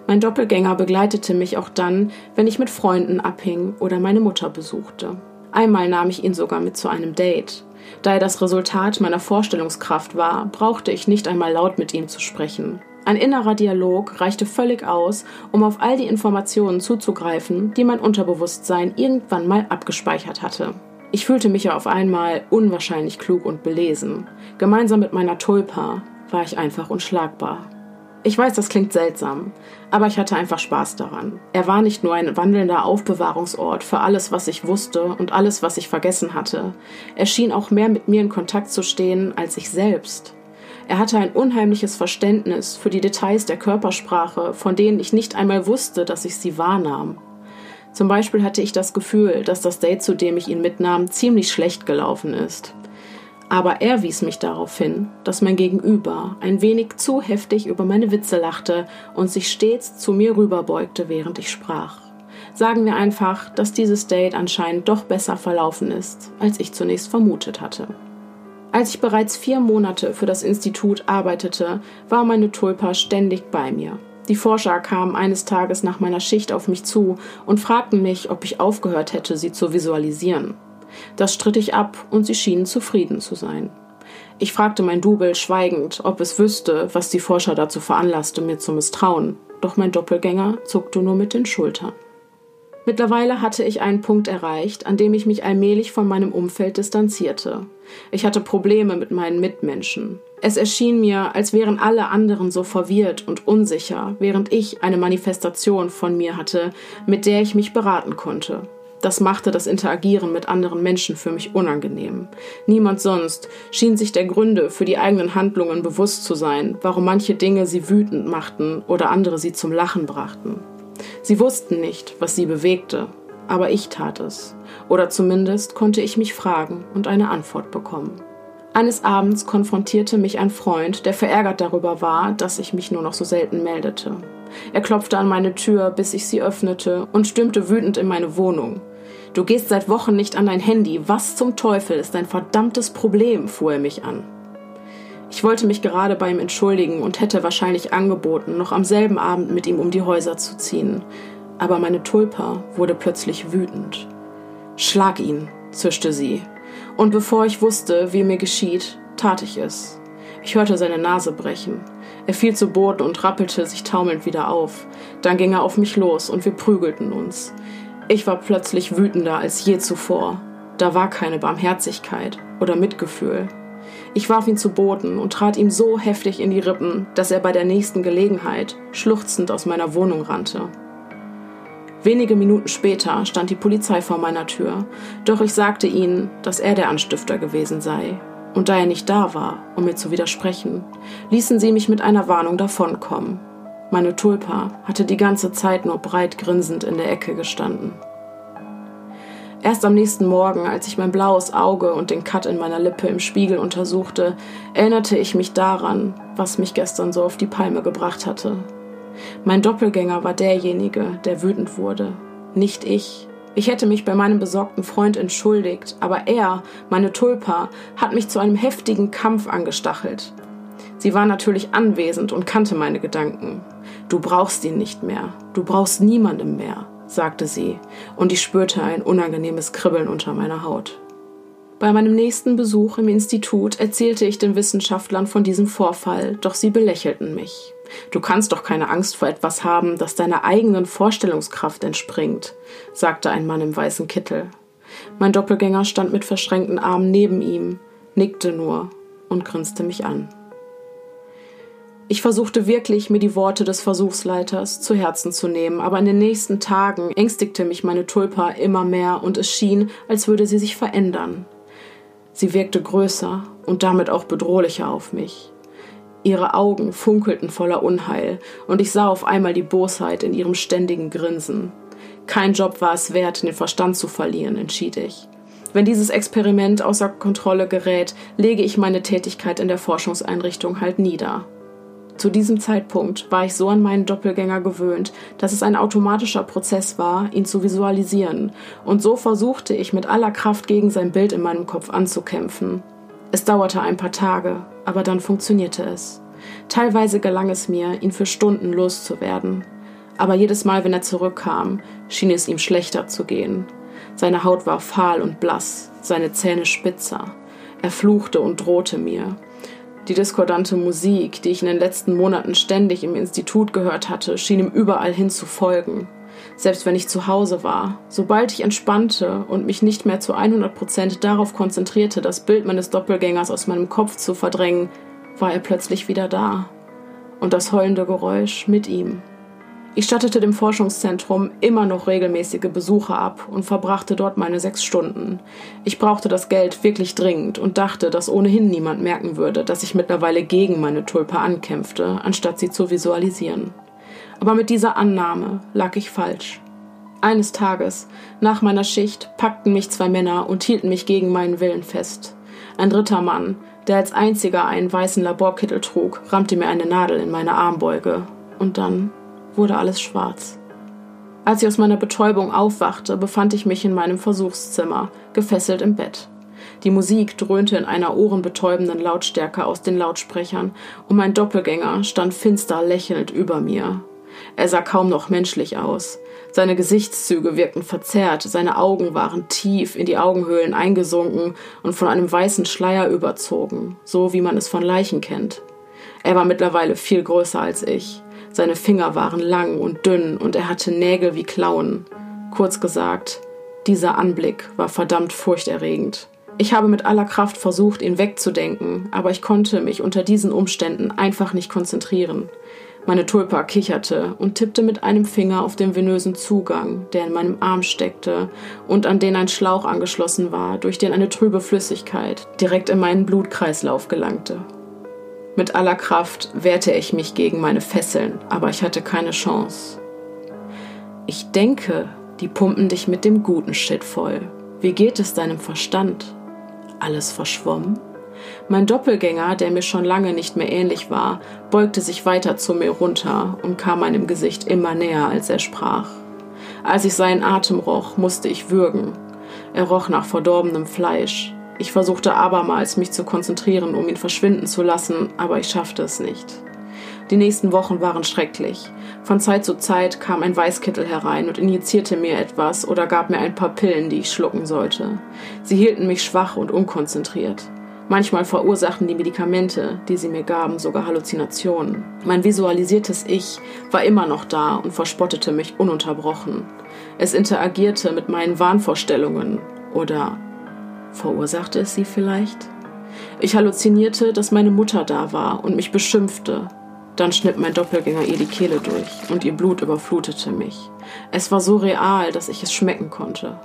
[0.07, 5.17] Mein Doppelgänger begleitete mich auch dann, wenn ich mit Freunden abhing oder meine Mutter besuchte.
[5.51, 7.63] Einmal nahm ich ihn sogar mit zu einem Date.
[8.01, 12.19] Da er das Resultat meiner Vorstellungskraft war, brauchte ich nicht einmal laut mit ihm zu
[12.19, 12.81] sprechen.
[13.05, 18.93] Ein innerer Dialog reichte völlig aus, um auf all die Informationen zuzugreifen, die mein Unterbewusstsein
[18.95, 20.73] irgendwann mal abgespeichert hatte.
[21.11, 24.27] Ich fühlte mich auf einmal unwahrscheinlich klug und belesen.
[24.57, 27.69] Gemeinsam mit meiner Tulpa war ich einfach unschlagbar.
[28.25, 29.51] Ich weiß, das klingt seltsam,
[29.91, 31.41] aber ich hatte einfach Spaß daran.
[31.51, 35.75] Er war nicht nur ein wandelnder Aufbewahrungsort für alles, was ich wusste und alles, was
[35.75, 36.73] ich vergessen hatte.
[37.17, 40.35] Er schien auch mehr mit mir in Kontakt zu stehen als ich selbst.
[40.87, 45.67] Er hatte ein unheimliches Verständnis für die Details der Körpersprache, von denen ich nicht einmal
[45.67, 47.17] wusste, dass ich sie wahrnahm.
[47.91, 51.51] Zum Beispiel hatte ich das Gefühl, dass das Date, zu dem ich ihn mitnahm, ziemlich
[51.51, 52.73] schlecht gelaufen ist.
[53.49, 58.11] Aber er wies mich darauf hin, dass mein Gegenüber ein wenig zu heftig über meine
[58.11, 61.99] Witze lachte und sich stets zu mir rüberbeugte, während ich sprach.
[62.53, 67.61] Sagen wir einfach, dass dieses Date anscheinend doch besser verlaufen ist, als ich zunächst vermutet
[67.61, 67.87] hatte.
[68.71, 73.99] Als ich bereits vier Monate für das Institut arbeitete, war meine Tulpa ständig bei mir.
[74.29, 78.43] Die Forscher kamen eines Tages nach meiner Schicht auf mich zu und fragten mich, ob
[78.45, 80.55] ich aufgehört hätte, sie zu visualisieren.
[81.15, 83.69] Das stritt ich ab und sie schienen zufrieden zu sein.
[84.39, 88.71] Ich fragte mein Double schweigend, ob es wüsste, was die Forscher dazu veranlasste, mir zu
[88.73, 91.93] misstrauen, doch mein Doppelgänger zuckte nur mit den Schultern.
[92.85, 97.65] Mittlerweile hatte ich einen Punkt erreicht, an dem ich mich allmählich von meinem Umfeld distanzierte.
[98.11, 100.19] Ich hatte Probleme mit meinen Mitmenschen.
[100.41, 105.89] Es erschien mir, als wären alle anderen so verwirrt und unsicher, während ich eine Manifestation
[105.89, 106.71] von mir hatte,
[107.07, 108.67] mit der ich mich beraten konnte.
[109.03, 112.29] Das machte das Interagieren mit anderen Menschen für mich unangenehm.
[112.67, 117.35] Niemand sonst schien sich der Gründe für die eigenen Handlungen bewusst zu sein, warum manche
[117.35, 120.61] Dinge sie wütend machten oder andere sie zum Lachen brachten.
[121.21, 123.07] Sie wussten nicht, was sie bewegte,
[123.49, 124.55] aber ich tat es.
[124.87, 128.21] Oder zumindest konnte ich mich fragen und eine Antwort bekommen.
[128.71, 133.13] Eines Abends konfrontierte mich ein Freund, der verärgert darüber war, dass ich mich nur noch
[133.13, 134.15] so selten meldete.
[134.71, 138.79] Er klopfte an meine Tür, bis ich sie öffnete und stürmte wütend in meine Wohnung.
[139.33, 141.01] Du gehst seit Wochen nicht an dein Handy.
[141.07, 143.47] Was zum Teufel ist dein verdammtes Problem?
[143.47, 144.23] fuhr er mich an.
[145.31, 149.51] Ich wollte mich gerade bei ihm entschuldigen und hätte wahrscheinlich angeboten, noch am selben Abend
[149.51, 151.03] mit ihm um die Häuser zu ziehen.
[151.57, 154.07] Aber meine Tulpa wurde plötzlich wütend.
[154.75, 156.43] Schlag ihn, zischte sie,
[156.97, 159.99] und bevor ich wusste, wie mir geschieht, tat ich es.
[160.43, 161.81] Ich hörte seine Nase brechen.
[162.27, 164.85] Er fiel zu Boden und rappelte sich taumelnd wieder auf.
[165.21, 167.53] Dann ging er auf mich los und wir prügelten uns.
[168.09, 170.41] Ich war plötzlich wütender als je zuvor.
[170.77, 173.47] Da war keine Barmherzigkeit oder Mitgefühl.
[174.13, 177.39] Ich warf ihn zu Boden und trat ihm so heftig in die Rippen, dass er
[177.39, 180.69] bei der nächsten Gelegenheit schluchzend aus meiner Wohnung rannte.
[182.03, 184.85] Wenige Minuten später stand die Polizei vor meiner Tür,
[185.23, 188.19] doch ich sagte ihnen, dass er der Anstifter gewesen sei.
[188.53, 190.83] Und da er nicht da war, um mir zu widersprechen,
[191.29, 193.39] ließen sie mich mit einer Warnung davonkommen.
[193.93, 197.93] Meine Tulpa hatte die ganze Zeit nur breit grinsend in der Ecke gestanden.
[199.61, 203.05] Erst am nächsten Morgen, als ich mein blaues Auge und den Cut in meiner Lippe
[203.05, 204.35] im Spiegel untersuchte,
[204.73, 208.55] erinnerte ich mich daran, was mich gestern so auf die Palme gebracht hatte.
[209.45, 212.13] Mein Doppelgänger war derjenige, der wütend wurde,
[212.55, 213.27] nicht ich.
[213.53, 218.39] Ich hätte mich bei meinem besorgten Freund entschuldigt, aber er, meine Tulpa, hat mich zu
[218.39, 220.33] einem heftigen Kampf angestachelt.
[220.97, 223.61] Sie war natürlich anwesend und kannte meine Gedanken.
[224.09, 227.79] Du brauchst ihn nicht mehr, du brauchst niemandem mehr, sagte sie,
[228.15, 230.99] und ich spürte ein unangenehmes Kribbeln unter meiner Haut.
[231.79, 236.69] Bei meinem nächsten Besuch im Institut erzählte ich den Wissenschaftlern von diesem Vorfall, doch sie
[236.69, 237.73] belächelten mich.
[238.11, 242.55] Du kannst doch keine Angst vor etwas haben, das deiner eigenen Vorstellungskraft entspringt,
[242.93, 244.45] sagte ein Mann im weißen Kittel.
[245.19, 247.79] Mein Doppelgänger stand mit verschränkten Armen neben ihm,
[248.15, 248.89] nickte nur
[249.27, 250.29] und grinste mich an.
[252.09, 256.17] Ich versuchte wirklich, mir die Worte des Versuchsleiters zu Herzen zu nehmen, aber in den
[256.17, 260.75] nächsten Tagen ängstigte mich meine Tulpa immer mehr und es schien, als würde sie sich
[260.75, 261.45] verändern.
[262.33, 265.51] Sie wirkte größer und damit auch bedrohlicher auf mich.
[266.23, 271.09] Ihre Augen funkelten voller Unheil, und ich sah auf einmal die Bosheit in ihrem ständigen
[271.09, 271.71] Grinsen.
[272.27, 275.27] Kein Job war es wert, den Verstand zu verlieren, entschied ich.
[275.73, 281.45] Wenn dieses Experiment außer Kontrolle gerät, lege ich meine Tätigkeit in der Forschungseinrichtung halt nieder.
[282.17, 286.99] Zu diesem Zeitpunkt war ich so an meinen Doppelgänger gewöhnt, dass es ein automatischer Prozess
[286.99, 288.51] war, ihn zu visualisieren,
[288.85, 292.83] und so versuchte ich mit aller Kraft gegen sein Bild in meinem Kopf anzukämpfen.
[293.31, 296.21] Es dauerte ein paar Tage, aber dann funktionierte es.
[296.69, 299.63] Teilweise gelang es mir, ihn für Stunden loszuwerden.
[300.17, 303.65] Aber jedes Mal, wenn er zurückkam, schien es ihm schlechter zu gehen.
[304.15, 307.33] Seine Haut war fahl und blass, seine Zähne spitzer.
[307.81, 309.35] Er fluchte und drohte mir.
[310.07, 314.59] Die diskordante Musik, die ich in den letzten Monaten ständig im Institut gehört hatte, schien
[314.59, 316.07] ihm überall hin zu folgen
[316.55, 317.99] selbst wenn ich zu Hause war.
[318.09, 322.89] Sobald ich entspannte und mich nicht mehr zu 100 Prozent darauf konzentrierte, das Bild meines
[322.89, 324.89] Doppelgängers aus meinem Kopf zu verdrängen,
[325.37, 326.69] war er plötzlich wieder da.
[327.39, 329.21] Und das heulende Geräusch mit ihm.
[329.95, 335.39] Ich stattete dem Forschungszentrum immer noch regelmäßige Besuche ab und verbrachte dort meine sechs Stunden.
[335.83, 339.93] Ich brauchte das Geld wirklich dringend und dachte, dass ohnehin niemand merken würde, dass ich
[339.93, 343.71] mittlerweile gegen meine Tulpe ankämpfte, anstatt sie zu visualisieren.
[344.39, 346.59] Aber mit dieser Annahme lag ich falsch.
[347.21, 348.07] Eines Tages,
[348.41, 352.35] nach meiner Schicht, packten mich zwei Männer und hielten mich gegen meinen Willen fest.
[352.77, 357.29] Ein dritter Mann, der als einziger einen weißen Laborkittel trug, rammte mir eine Nadel in
[357.29, 358.23] meine Armbeuge.
[358.59, 359.11] Und dann
[359.55, 360.59] wurde alles schwarz.
[361.45, 366.29] Als ich aus meiner Betäubung aufwachte, befand ich mich in meinem Versuchszimmer, gefesselt im Bett.
[366.83, 370.71] Die Musik dröhnte in einer ohrenbetäubenden Lautstärke aus den Lautsprechern,
[371.09, 374.01] und mein Doppelgänger stand finster lächelnd über mir.
[374.55, 376.19] Er sah kaum noch menschlich aus.
[376.51, 382.31] Seine Gesichtszüge wirkten verzerrt, seine Augen waren tief in die Augenhöhlen eingesunken und von einem
[382.31, 385.61] weißen Schleier überzogen, so wie man es von Leichen kennt.
[386.23, 388.21] Er war mittlerweile viel größer als ich.
[388.53, 392.05] Seine Finger waren lang und dünn und er hatte Nägel wie Klauen.
[392.51, 393.41] Kurz gesagt,
[393.87, 396.27] dieser Anblick war verdammt furchterregend.
[396.59, 401.09] Ich habe mit aller Kraft versucht, ihn wegzudenken, aber ich konnte mich unter diesen Umständen
[401.09, 402.47] einfach nicht konzentrieren.
[403.07, 407.57] Meine Tulpa kicherte und tippte mit einem Finger auf den venösen Zugang, der in meinem
[407.59, 408.49] Arm steckte
[408.87, 413.25] und an den ein Schlauch angeschlossen war, durch den eine trübe Flüssigkeit direkt in meinen
[413.25, 414.59] Blutkreislauf gelangte.
[415.55, 419.99] Mit aller Kraft wehrte ich mich gegen meine Fesseln, aber ich hatte keine Chance.
[421.27, 424.41] Ich denke, die pumpen dich mit dem guten Shit voll.
[424.81, 426.25] Wie geht es deinem Verstand?
[426.99, 427.99] Alles verschwommen?
[428.67, 431.39] Mein Doppelgänger, der mir schon lange nicht mehr ähnlich war,
[431.69, 436.09] beugte sich weiter zu mir runter und kam meinem Gesicht immer näher, als er sprach.
[436.83, 439.13] Als ich seinen Atem roch, musste ich würgen.
[439.73, 441.53] Er roch nach verdorbenem Fleisch.
[441.79, 446.19] Ich versuchte abermals, mich zu konzentrieren, um ihn verschwinden zu lassen, aber ich schaffte es
[446.19, 446.45] nicht.
[447.29, 448.91] Die nächsten Wochen waren schrecklich.
[449.23, 453.39] Von Zeit zu Zeit kam ein Weißkittel herein und injizierte mir etwas oder gab mir
[453.39, 455.17] ein paar Pillen, die ich schlucken sollte.
[455.63, 457.63] Sie hielten mich schwach und unkonzentriert.
[458.09, 462.03] Manchmal verursachten die Medikamente, die sie mir gaben, sogar Halluzinationen.
[462.25, 463.59] Mein visualisiertes Ich
[463.91, 466.63] war immer noch da und verspottete mich ununterbrochen.
[467.17, 469.59] Es interagierte mit meinen Wahnvorstellungen
[469.93, 470.37] oder
[471.13, 472.69] verursachte es sie vielleicht?
[473.39, 476.67] Ich halluzinierte, dass meine Mutter da war und mich beschimpfte,
[477.15, 480.89] dann schnitt mein Doppelgänger ihr die Kehle durch und ihr Blut überflutete mich.
[481.31, 483.59] Es war so real, dass ich es schmecken konnte.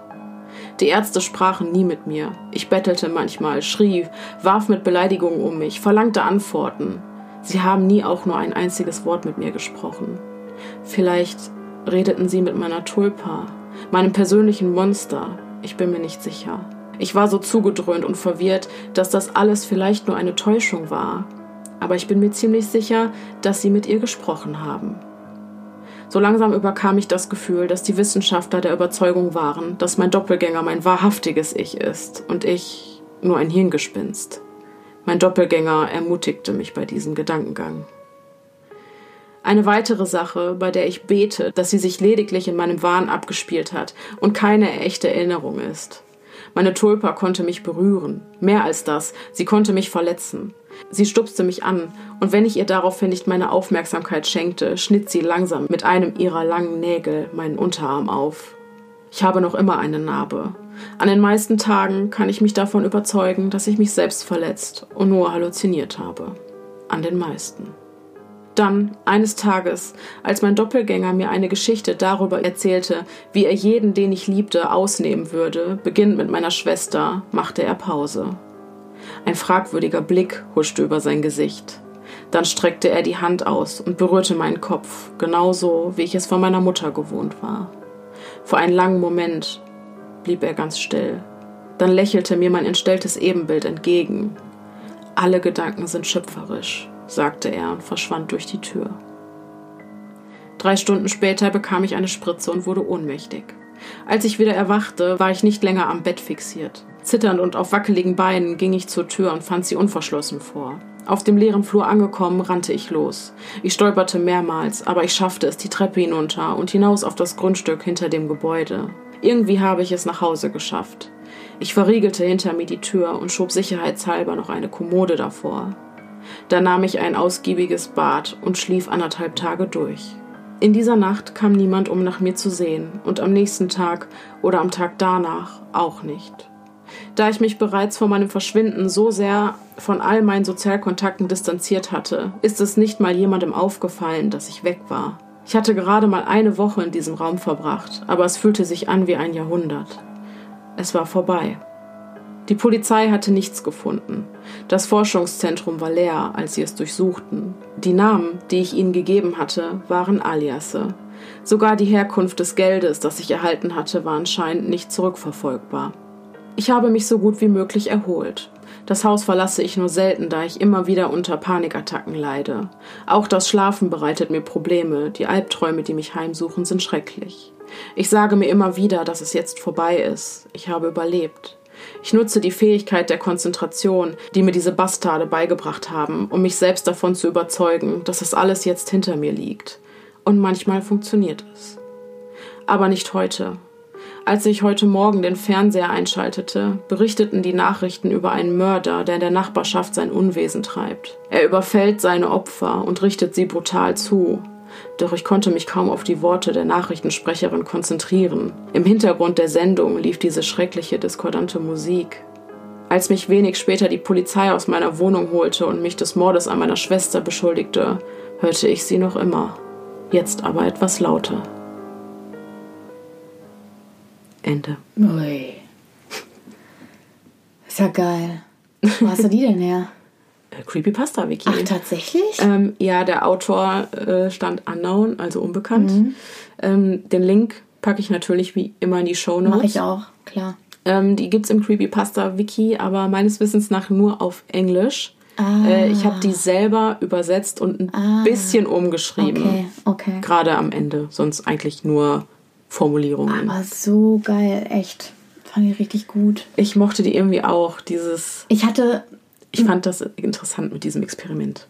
[0.80, 2.32] Die Ärzte sprachen nie mit mir.
[2.52, 4.06] Ich bettelte manchmal, schrie,
[4.42, 7.02] warf mit Beleidigungen um mich, verlangte Antworten.
[7.42, 10.18] Sie haben nie auch nur ein einziges Wort mit mir gesprochen.
[10.82, 11.38] Vielleicht
[11.86, 13.46] redeten sie mit meiner Tulpa,
[13.90, 15.38] meinem persönlichen Monster.
[15.62, 16.60] Ich bin mir nicht sicher.
[16.98, 21.26] Ich war so zugedröhnt und verwirrt, dass das alles vielleicht nur eine Täuschung war
[21.80, 24.96] aber ich bin mir ziemlich sicher, dass sie mit ihr gesprochen haben.
[26.08, 30.62] So langsam überkam ich das Gefühl, dass die Wissenschaftler der Überzeugung waren, dass mein Doppelgänger
[30.62, 34.40] mein wahrhaftiges Ich ist und ich nur ein Hirngespinst.
[35.04, 37.84] Mein Doppelgänger ermutigte mich bei diesem Gedankengang.
[39.42, 43.72] Eine weitere Sache, bei der ich bete, dass sie sich lediglich in meinem Wahn abgespielt
[43.72, 46.02] hat und keine echte Erinnerung ist.
[46.58, 48.20] Meine Tulpa konnte mich berühren.
[48.40, 50.54] Mehr als das, sie konnte mich verletzen.
[50.90, 55.20] Sie stupste mich an, und wenn ich ihr daraufhin nicht meine Aufmerksamkeit schenkte, schnitt sie
[55.20, 58.56] langsam mit einem ihrer langen Nägel meinen Unterarm auf.
[59.12, 60.56] Ich habe noch immer eine Narbe.
[60.98, 65.10] An den meisten Tagen kann ich mich davon überzeugen, dass ich mich selbst verletzt und
[65.10, 66.34] nur halluziniert habe.
[66.88, 67.72] An den meisten.
[68.58, 69.94] Dann, eines Tages,
[70.24, 75.30] als mein Doppelgänger mir eine Geschichte darüber erzählte, wie er jeden, den ich liebte, ausnehmen
[75.30, 78.30] würde, beginnend mit meiner Schwester, machte er Pause.
[79.24, 81.80] Ein fragwürdiger Blick huschte über sein Gesicht.
[82.32, 86.40] Dann streckte er die Hand aus und berührte meinen Kopf, genauso wie ich es von
[86.40, 87.70] meiner Mutter gewohnt war.
[88.42, 89.62] Vor einen langen Moment
[90.24, 91.22] blieb er ganz still.
[91.78, 94.34] Dann lächelte mir mein entstelltes Ebenbild entgegen.
[95.14, 98.90] Alle Gedanken sind schöpferisch, sagte er und verschwand durch die Tür.
[100.58, 103.44] Drei Stunden später bekam ich eine Spritze und wurde ohnmächtig.
[104.06, 106.84] Als ich wieder erwachte, war ich nicht länger am Bett fixiert.
[107.02, 110.80] Zitternd und auf wackeligen Beinen ging ich zur Tür und fand sie unverschlossen vor.
[111.06, 113.32] Auf dem leeren Flur angekommen, rannte ich los.
[113.62, 117.82] Ich stolperte mehrmals, aber ich schaffte es die Treppe hinunter und hinaus auf das Grundstück
[117.82, 118.90] hinter dem Gebäude.
[119.22, 121.10] Irgendwie habe ich es nach Hause geschafft.
[121.60, 125.74] Ich verriegelte hinter mir die Tür und schob sicherheitshalber noch eine Kommode davor.
[126.48, 130.16] Da nahm ich ein ausgiebiges Bad und schlief anderthalb Tage durch.
[130.60, 134.08] In dieser Nacht kam niemand, um nach mir zu sehen, und am nächsten Tag
[134.42, 136.50] oder am Tag danach auch nicht.
[137.14, 142.32] Da ich mich bereits vor meinem Verschwinden so sehr von all meinen Sozialkontakten distanziert hatte,
[142.42, 145.18] ist es nicht mal jemandem aufgefallen, dass ich weg war.
[145.46, 149.06] Ich hatte gerade mal eine Woche in diesem Raum verbracht, aber es fühlte sich an
[149.06, 149.98] wie ein Jahrhundert.
[150.76, 151.58] Es war vorbei.
[152.48, 154.26] Die Polizei hatte nichts gefunden.
[154.68, 157.54] Das Forschungszentrum war leer, als sie es durchsuchten.
[157.76, 160.94] Die Namen, die ich ihnen gegeben hatte, waren Aliasse.
[161.44, 165.92] Sogar die Herkunft des Geldes, das ich erhalten hatte, war anscheinend nicht zurückverfolgbar.
[166.56, 168.50] Ich habe mich so gut wie möglich erholt.
[168.86, 172.70] Das Haus verlasse ich nur selten, da ich immer wieder unter Panikattacken leide.
[173.06, 177.52] Auch das Schlafen bereitet mir Probleme, die Albträume, die mich heimsuchen, sind schrecklich.
[177.94, 180.48] Ich sage mir immer wieder, dass es jetzt vorbei ist.
[180.54, 181.57] Ich habe überlebt.
[182.02, 186.86] Ich nutze die Fähigkeit der Konzentration, die mir diese Bastarde beigebracht haben, um mich selbst
[186.86, 189.80] davon zu überzeugen, dass das alles jetzt hinter mir liegt.
[190.24, 191.78] Und manchmal funktioniert es.
[192.66, 193.56] Aber nicht heute.
[194.24, 199.20] Als ich heute Morgen den Fernseher einschaltete, berichteten die Nachrichten über einen Mörder, der in
[199.22, 201.18] der Nachbarschaft sein Unwesen treibt.
[201.30, 204.42] Er überfällt seine Opfer und richtet sie brutal zu.
[204.98, 208.52] Doch ich konnte mich kaum auf die Worte der Nachrichtensprecherin konzentrieren.
[208.72, 212.24] Im Hintergrund der Sendung lief diese schreckliche, diskordante Musik.
[212.88, 216.58] Als mich wenig später die Polizei aus meiner Wohnung holte und mich des Mordes an
[216.58, 217.98] meiner Schwester beschuldigte,
[218.40, 219.58] hörte ich sie noch immer,
[220.10, 221.42] jetzt aber etwas lauter.
[224.42, 224.76] Ende.
[224.96, 225.54] Ui.
[227.66, 228.42] Ist ja geil.
[229.00, 229.88] Wo hast du die denn her?
[230.50, 231.48] Äh, Creepypasta Wiki.
[231.48, 232.40] Ach, tatsächlich?
[232.40, 235.90] Ähm, ja, der Autor äh, stand unknown, also unbekannt.
[235.90, 236.14] Mhm.
[236.62, 239.56] Ähm, den Link packe ich natürlich wie immer in die Show Notes.
[239.56, 240.56] Mach ich auch, klar.
[240.84, 245.14] Ähm, die gibt es im Creepypasta Wiki, aber meines Wissens nach nur auf Englisch.
[245.36, 245.66] Ah.
[245.68, 249.42] Äh, ich habe die selber übersetzt und ein bisschen umgeschrieben.
[249.44, 250.20] Okay, okay.
[250.20, 252.26] Gerade am Ende, sonst eigentlich nur
[252.68, 253.48] Formulierungen.
[253.48, 255.12] Aber so geil, echt.
[255.44, 256.46] Fand ich richtig gut.
[256.56, 258.46] Ich mochte die irgendwie auch, dieses.
[258.48, 259.04] Ich hatte
[259.52, 261.66] Ich fand das interessant mit diesem Experiment.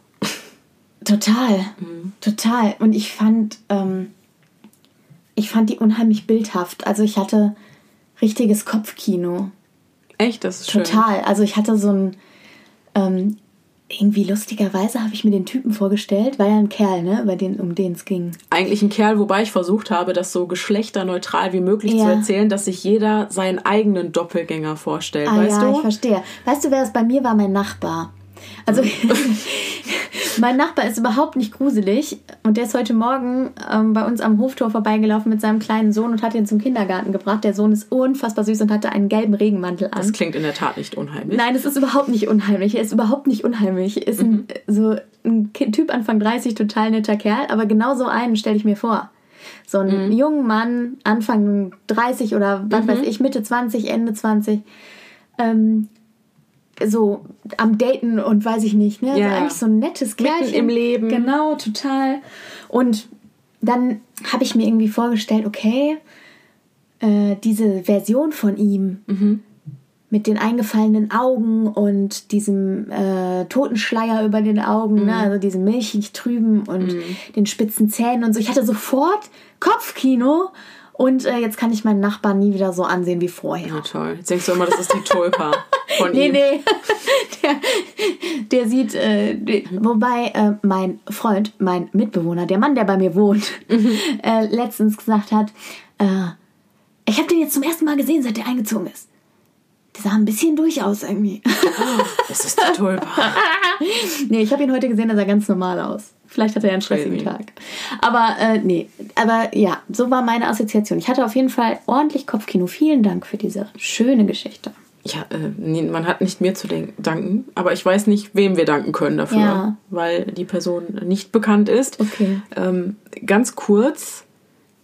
[1.04, 2.12] total, Mhm.
[2.20, 2.74] total.
[2.80, 4.12] Und ich fand, ähm,
[5.34, 6.86] ich fand die unheimlich bildhaft.
[6.86, 7.54] Also ich hatte
[8.20, 9.50] richtiges Kopfkino.
[10.18, 10.84] Echt, das ist schön.
[10.84, 11.20] Total.
[11.20, 12.16] Also ich hatte so ein,
[12.94, 13.36] ähm,
[13.90, 17.58] irgendwie lustigerweise habe ich mir den Typen vorgestellt, war ja ein Kerl, ne, über den,
[17.58, 18.32] um den es ging.
[18.50, 22.10] Eigentlich ein Kerl, wobei ich versucht habe, das so geschlechterneutral wie möglich zu Ja.
[22.12, 25.80] erzählen, dass sich jeder seinen eigenen Doppelgänger vorstellt, Ah weißt ja, ich du?
[25.82, 26.22] verstehe.
[26.44, 27.34] Weißt du, wer das bei mir war?
[27.34, 28.12] Mein Nachbar.
[28.66, 28.82] Also
[30.40, 34.40] mein Nachbar ist überhaupt nicht gruselig und der ist heute Morgen ähm, bei uns am
[34.40, 37.44] Hoftor vorbeigelaufen mit seinem kleinen Sohn und hat ihn zum Kindergarten gebracht.
[37.44, 39.98] Der Sohn ist unfassbar süß und hatte einen gelben Regenmantel an.
[39.98, 41.36] Das klingt in der Tat nicht unheimlich.
[41.36, 42.74] Nein, es ist überhaupt nicht unheimlich.
[42.74, 44.06] Er ist überhaupt nicht unheimlich.
[44.06, 48.36] Er ist ein, so ein Typ Anfang 30, total netter Kerl, aber genau so einen
[48.36, 49.10] stelle ich mir vor.
[49.66, 54.60] So einen jungen Mann, Anfang 30 oder was weiß ich, Mitte 20, Ende 20,
[55.38, 55.88] ähm,
[56.86, 57.24] so
[57.56, 59.08] am Daten und weiß ich nicht, ne?
[59.08, 59.36] Ja, so ja.
[59.36, 60.54] eigentlich so ein nettes Mitten Kerlchen.
[60.54, 61.08] im Leben.
[61.08, 62.18] Genau, total.
[62.68, 63.08] Und
[63.60, 64.00] dann
[64.32, 65.98] habe ich mir irgendwie vorgestellt, okay,
[67.00, 69.00] äh, diese Version von ihm
[70.10, 75.14] mit den eingefallenen Augen und diesem äh, Totenschleier über den Augen, ne?
[75.14, 76.94] also diesem milchig trüben und
[77.36, 78.40] den spitzen Zähnen und so.
[78.40, 80.50] Ich hatte sofort Kopfkino
[80.98, 83.68] und äh, jetzt kann ich meinen Nachbarn nie wieder so ansehen wie vorher.
[83.70, 84.16] Na toll.
[84.18, 85.52] Jetzt denkst du immer, das ist die Tulpa
[85.96, 86.32] von Nee, ihm.
[86.32, 86.60] nee.
[87.40, 87.54] Der,
[88.50, 93.44] der sieht, äh, wobei äh, mein Freund, mein Mitbewohner, der Mann, der bei mir wohnt,
[94.24, 95.52] äh, letztens gesagt hat,
[95.98, 96.04] äh,
[97.08, 99.08] ich habe den jetzt zum ersten Mal gesehen, seit der eingezogen ist.
[99.96, 101.40] Der sah ein bisschen durch aus irgendwie.
[102.28, 103.06] Das ist die Tulpa.
[104.28, 106.10] nee, ich habe ihn heute gesehen, er sah ganz normal aus.
[106.28, 107.24] Vielleicht hat er ja einen stressigen Crazy.
[107.24, 107.52] Tag.
[108.02, 110.98] Aber äh, nee, aber ja, so war meine Assoziation.
[110.98, 112.66] Ich hatte auf jeden Fall ordentlich Kopfkino.
[112.66, 114.70] Vielen Dank für diese schöne Geschichte.
[115.04, 116.68] Ja, äh, nee, man hat nicht mir zu
[116.98, 119.76] danken, aber ich weiß nicht, wem wir danken können dafür, Ja.
[119.88, 121.98] weil die Person nicht bekannt ist.
[122.00, 122.42] Okay.
[122.56, 124.24] Ähm, ganz kurz,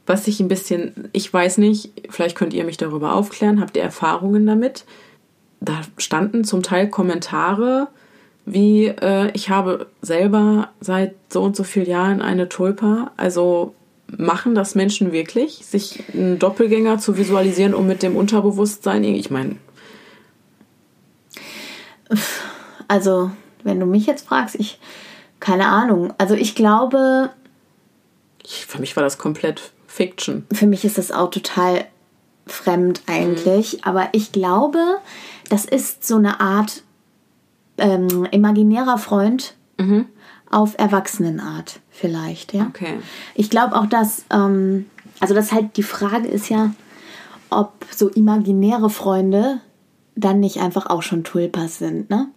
[0.06, 3.82] was ich ein bisschen, ich weiß nicht, vielleicht könnt ihr mich darüber aufklären, habt ihr
[3.82, 4.84] Erfahrungen damit?
[5.60, 7.88] Da standen zum Teil Kommentare
[8.46, 13.74] wie, äh, ich habe selber seit so und so vielen Jahren eine Tulpa, also
[14.06, 19.56] machen das Menschen wirklich, sich einen Doppelgänger zu visualisieren, um mit dem Unterbewusstsein, ich meine,
[22.88, 23.30] Also,
[23.62, 24.78] wenn du mich jetzt fragst, ich
[25.40, 26.14] keine Ahnung.
[26.16, 27.30] Also ich glaube,
[28.42, 30.46] ich, für mich war das komplett Fiction.
[30.52, 31.84] für mich ist das auch total
[32.46, 34.78] fremd eigentlich, aber ich glaube,
[35.48, 36.83] das ist so eine Art
[37.78, 39.54] ähm, imaginärer Freund
[40.50, 42.66] auf Erwachsenenart vielleicht, ja.
[42.68, 42.94] Okay.
[43.34, 44.86] Ich glaube auch, dass, ähm,
[45.20, 46.70] also das halt die Frage ist ja,
[47.50, 49.58] ob so imaginäre Freunde
[50.14, 52.28] dann nicht einfach auch schon Tulpas sind, ne?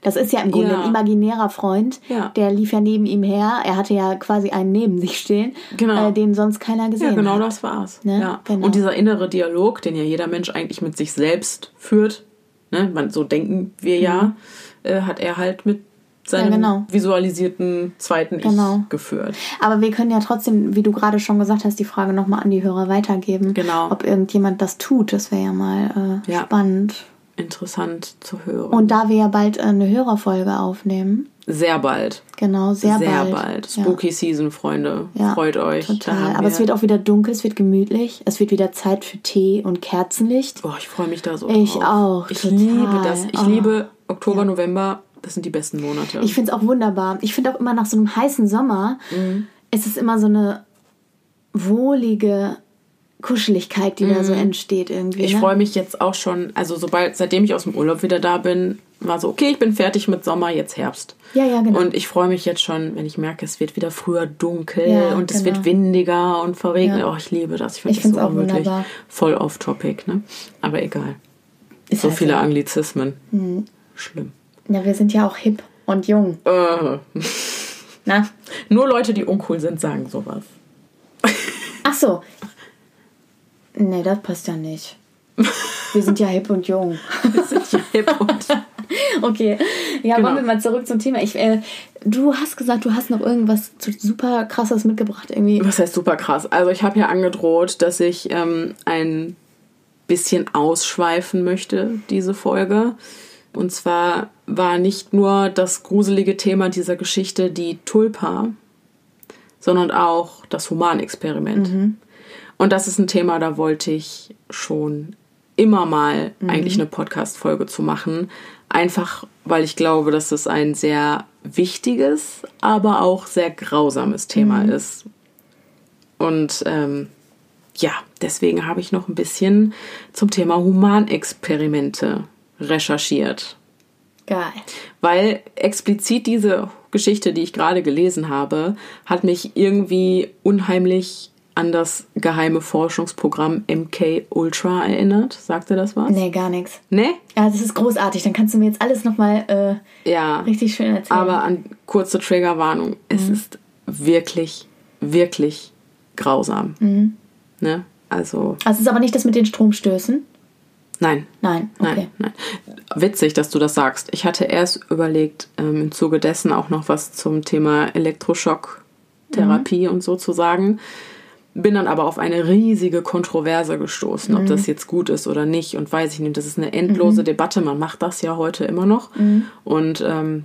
[0.00, 0.80] Das ist ja im Grunde Ja.
[0.82, 2.28] ein imaginärer Freund, Ja.
[2.36, 3.62] der lief ja neben ihm her.
[3.64, 6.08] Er hatte ja quasi einen neben sich stehen, Genau.
[6.08, 7.42] äh, den sonst keiner gesehen Ja, genau hat.
[7.42, 8.04] das war's.
[8.04, 8.20] Ne?
[8.20, 8.40] Ja.
[8.44, 8.64] Genau.
[8.64, 12.24] Und dieser innere Dialog, den ja jeder Mensch eigentlich mit sich selbst führt,
[12.70, 12.90] ne?
[12.92, 14.32] Man, so denken wir ja,
[14.82, 15.82] äh, hat er halt mit
[16.26, 16.52] seinem Mhm.
[16.54, 16.86] genau.
[16.90, 18.80] visualisierten zweiten Genau.
[18.84, 19.34] Ich geführt.
[19.60, 22.50] Aber wir können ja trotzdem, wie du gerade schon gesagt hast, die Frage nochmal an
[22.50, 23.54] die Hörer weitergeben.
[23.54, 23.90] Genau.
[23.90, 26.40] Ob irgendjemand das tut, das wäre ja mal äh, Ja.
[26.42, 27.04] spannend.
[27.36, 28.70] Interessant zu hören.
[28.70, 32.22] Und da wir ja bald eine Hörerfolge aufnehmen, sehr bald.
[32.36, 33.32] genau, sehr, Sehr bald.
[33.34, 33.76] bald.
[33.76, 33.82] Ja.
[33.82, 35.08] Spooky Season, Freunde.
[35.14, 35.86] Ja, Freut euch.
[35.86, 36.36] Total.
[36.36, 39.18] Aber es wir- wird auch wieder dunkel, es wird gemütlich, es wird wieder Zeit für
[39.18, 40.60] Tee und Kerzenlicht.
[40.64, 41.84] Oh, ich freue mich da so Ich drauf.
[41.84, 42.58] auch, Ich total.
[42.58, 43.24] liebe das.
[43.32, 43.46] Ich Oh.
[43.48, 45.02] liebe Oktober, November.
[45.22, 46.20] Das sind die besten Monate.
[46.20, 47.18] Ich finde es auch wunderbar.
[47.22, 49.48] Ich finde auch immer nach so einem heißen Sommer Mhm.
[49.72, 50.64] ist es immer so eine
[51.52, 52.56] wohlige
[53.20, 55.22] Kuscheligkeit, die da so entsteht irgendwie.
[55.24, 55.40] Ich ne?
[55.40, 58.78] freue mich jetzt auch schon, also sobald, seitdem ich aus dem Urlaub wieder da bin,
[59.00, 61.16] war so, okay, ich bin fertig mit Sommer, jetzt Herbst.
[61.34, 61.80] Ja, ja, genau.
[61.80, 65.14] Und ich freue mich jetzt schon, wenn ich merke, es wird wieder früher dunkel Ja,
[65.14, 65.56] und es genau.
[65.56, 67.00] wird windiger und verregnet.
[67.00, 67.12] Ja.
[67.12, 67.76] Oh, ich liebe das.
[67.76, 68.84] Ich finde das so auch wirklich wunderbar.
[69.08, 70.22] voll off-topic, ne?
[70.60, 71.16] Aber egal.
[71.90, 72.38] Ist So halt viele so.
[72.38, 73.14] Anglizismen.
[73.94, 74.32] Schlimm.
[74.68, 76.38] Ja, wir sind ja auch hip und jung.
[76.44, 76.98] Äh,
[78.04, 78.28] Na?
[78.68, 80.42] nur Leute, die uncool sind, sagen sowas.
[81.82, 82.22] Ach so.
[83.78, 84.96] Nee, das passt ja nicht.
[85.92, 86.98] Wir sind ja hip und jung.
[87.92, 88.46] Hip und
[89.22, 89.58] Okay.
[90.02, 90.28] Ja, Genau.
[90.28, 91.22] wollen wir mal zurück zum Thema.
[91.22, 91.60] Ich, äh,
[92.04, 95.30] du hast gesagt, du hast noch irgendwas super krasses mitgebracht.
[95.30, 95.60] Irgendwie.
[95.64, 96.50] Was heißt super krass?
[96.50, 99.36] Also ich habe ja angedroht, dass ich ähm, ein
[100.06, 102.94] bisschen ausschweifen möchte, diese Folge.
[103.54, 108.48] Und zwar war nicht nur das gruselige Thema dieser Geschichte die Tulpa,
[109.60, 111.96] sondern auch das Humanexperiment.
[112.58, 115.16] Und das ist ein Thema, da wollte ich schon
[115.56, 118.30] immer mal eigentlich eine Podcast-Folge zu machen.
[118.68, 125.04] Einfach, weil ich glaube, dass es ein sehr wichtiges, aber auch sehr grausames Thema ist.
[126.18, 127.08] Und ähm,
[127.76, 129.72] ja, deswegen habe ich noch ein bisschen
[130.12, 132.24] zum Thema Humanexperimente
[132.60, 133.56] recherchiert.
[134.26, 134.52] Geil.
[135.00, 142.06] Weil explizit diese Geschichte, die ich gerade gelesen habe, hat mich irgendwie unheimlich an das
[142.14, 145.32] geheime Forschungsprogramm MK Ultra erinnert.
[145.32, 146.10] Sagte das was?
[146.10, 146.80] Nee, gar nichts.
[146.88, 147.10] Nee?
[147.36, 148.22] Ja, das ist großartig.
[148.22, 150.40] Dann kannst du mir jetzt alles nochmal äh, Ja.
[150.40, 151.18] richtig schön erzählen.
[151.18, 154.68] Aber an kurze Triggerwarnung, es ist wirklich,
[155.00, 155.72] wirklich
[156.14, 156.74] grausam.
[157.60, 157.84] Ne?
[158.08, 160.24] Also, also es ist aber nicht das mit den Stromstößen.
[161.00, 161.26] nein.
[161.42, 162.08] Nein, okay.
[162.18, 162.32] Nein,
[162.66, 162.80] nein.
[162.94, 164.08] Witzig, dass du das sagst.
[164.12, 170.02] Ich hatte erst überlegt, ähm, im Zuge dessen auch noch was zum Thema Elektroschocktherapie und
[170.02, 170.78] so zu sagen.
[171.62, 175.76] Bin dann aber auf eine riesige Kontroverse gestoßen, ob das jetzt gut ist oder nicht
[175.76, 176.36] und weiß ich nicht.
[176.36, 177.60] Das ist eine endlose Debatte.
[177.60, 179.10] Man macht das ja heute immer noch.
[179.64, 180.44] Und ähm,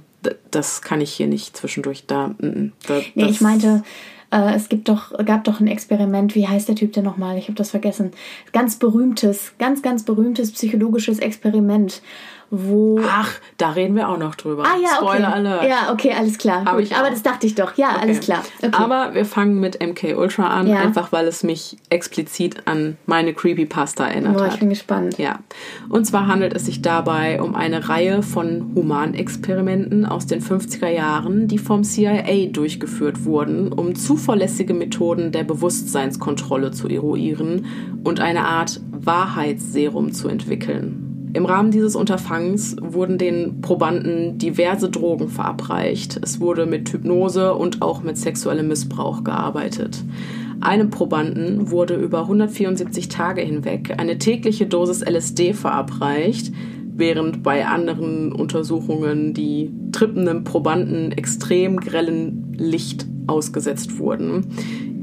[0.51, 2.29] das kann ich hier nicht zwischendurch da.
[2.29, 3.83] mm, mm, da Nee, ich meinte,
[4.31, 7.37] äh, es gibt doch, gab doch ein Experiment, wie heißt der Typ denn nochmal?
[7.37, 8.11] Ich habe das vergessen.
[8.51, 12.01] Ganz berühmtes, ganz, ganz berühmtes psychologisches Experiment,
[12.55, 12.99] wo.
[13.09, 14.63] Ach, da reden wir auch noch drüber.
[14.63, 15.07] Ah ja, okay.
[15.07, 15.63] Spoiler Alert.
[15.67, 16.63] Ja, okay, alles klar.
[16.67, 17.75] Aber das dachte ich doch.
[17.77, 18.43] Ja, alles klar.
[18.59, 18.71] Okay.
[18.71, 20.77] Aber wir fangen mit MK Ultra an, Ja.
[20.77, 25.17] einfach weil es mich explizit an meine Creepypasta erinnert Boah, ich bin gespannt.
[25.17, 25.39] Ja,
[25.89, 31.47] und zwar handelt es sich dabei um eine Reihe von Humanexperimenten aus den 50er Jahren,
[31.47, 37.65] die vom CIA durchgeführt wurden, um zuverlässige Methoden der Bewusstseinskontrolle zu eruieren
[38.03, 41.12] und eine Art Wahrheitsserum zu entwickeln.
[41.35, 46.19] Im Rahmen dieses Unterfangs wurden den Probanden diverse Drogen verabreicht.
[46.21, 50.03] Es wurde mit Hypnose und auch mit sexuellem Missbrauch gearbeitet.
[50.61, 56.53] Einem Probanden wurde über 174 Tage hinweg eine tägliche Dosis LSD verabreicht,
[56.95, 64.45] während bei anderen Untersuchungen die trippenden Probanden extrem grellen Licht ausgesetzt wurden.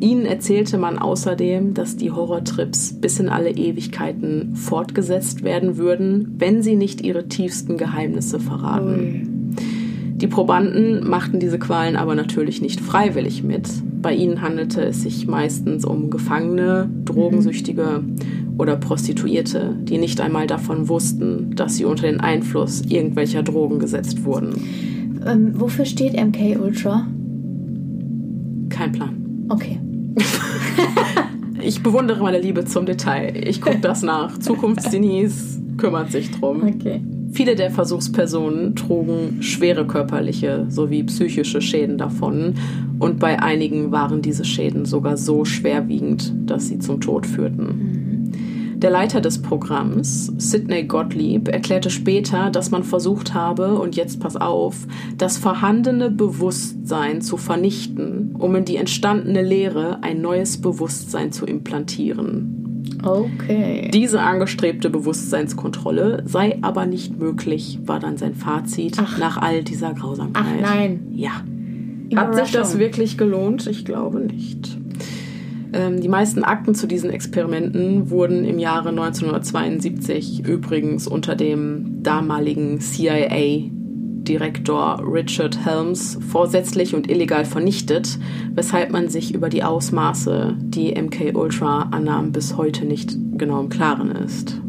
[0.01, 6.63] Ihnen erzählte man außerdem, dass die Horrortrips bis in alle Ewigkeiten fortgesetzt werden würden, wenn
[6.63, 9.55] sie nicht ihre tiefsten Geheimnisse verraten.
[10.17, 13.69] Die Probanden machten diese Qualen aber natürlich nicht freiwillig mit.
[14.01, 18.03] Bei ihnen handelte es sich meistens um Gefangene, Drogensüchtige
[18.57, 24.25] oder Prostituierte, die nicht einmal davon wussten, dass sie unter den Einfluss irgendwelcher Drogen gesetzt
[24.25, 24.55] wurden.
[25.27, 27.07] Ähm, wofür steht MK Ultra?
[28.71, 29.47] Kein Plan.
[29.51, 29.79] Okay.
[31.63, 33.35] Ich bewundere meine Liebe zum Detail.
[33.47, 34.39] Ich gucke das nach.
[34.39, 36.63] Zukunftsdenise kümmert sich drum.
[36.63, 37.03] Okay.
[37.33, 42.55] Viele der Versuchspersonen trugen schwere körperliche sowie psychische Schäden davon
[42.99, 48.10] und bei einigen waren diese Schäden sogar so schwerwiegend, dass sie zum Tod führten.
[48.81, 54.37] Der Leiter des Programms, Sidney Gottlieb, erklärte später, dass man versucht habe, und jetzt pass
[54.37, 54.87] auf,
[55.19, 62.97] das vorhandene Bewusstsein zu vernichten, um in die entstandene Lehre ein neues Bewusstsein zu implantieren.
[63.03, 63.91] Okay.
[63.93, 70.45] Diese angestrebte Bewusstseinskontrolle sei aber nicht möglich, war dann sein Fazit nach all dieser Grausamkeit.
[70.65, 71.09] Ach nein.
[71.13, 71.45] Ja.
[72.17, 73.67] Hat sich das wirklich gelohnt?
[73.67, 74.80] Ich glaube nicht.
[75.73, 82.81] Ähm, die meisten Akten zu diesen Experimenten wurden im Jahre 1972 übrigens unter dem damaligen
[82.81, 88.19] CIA-Direktor Richard Helms vorsätzlich und illegal vernichtet,
[88.55, 93.69] weshalb man sich über die Ausmaße, die MK Ultra annahm, bis heute nicht genau im
[93.69, 94.61] Klaren ist.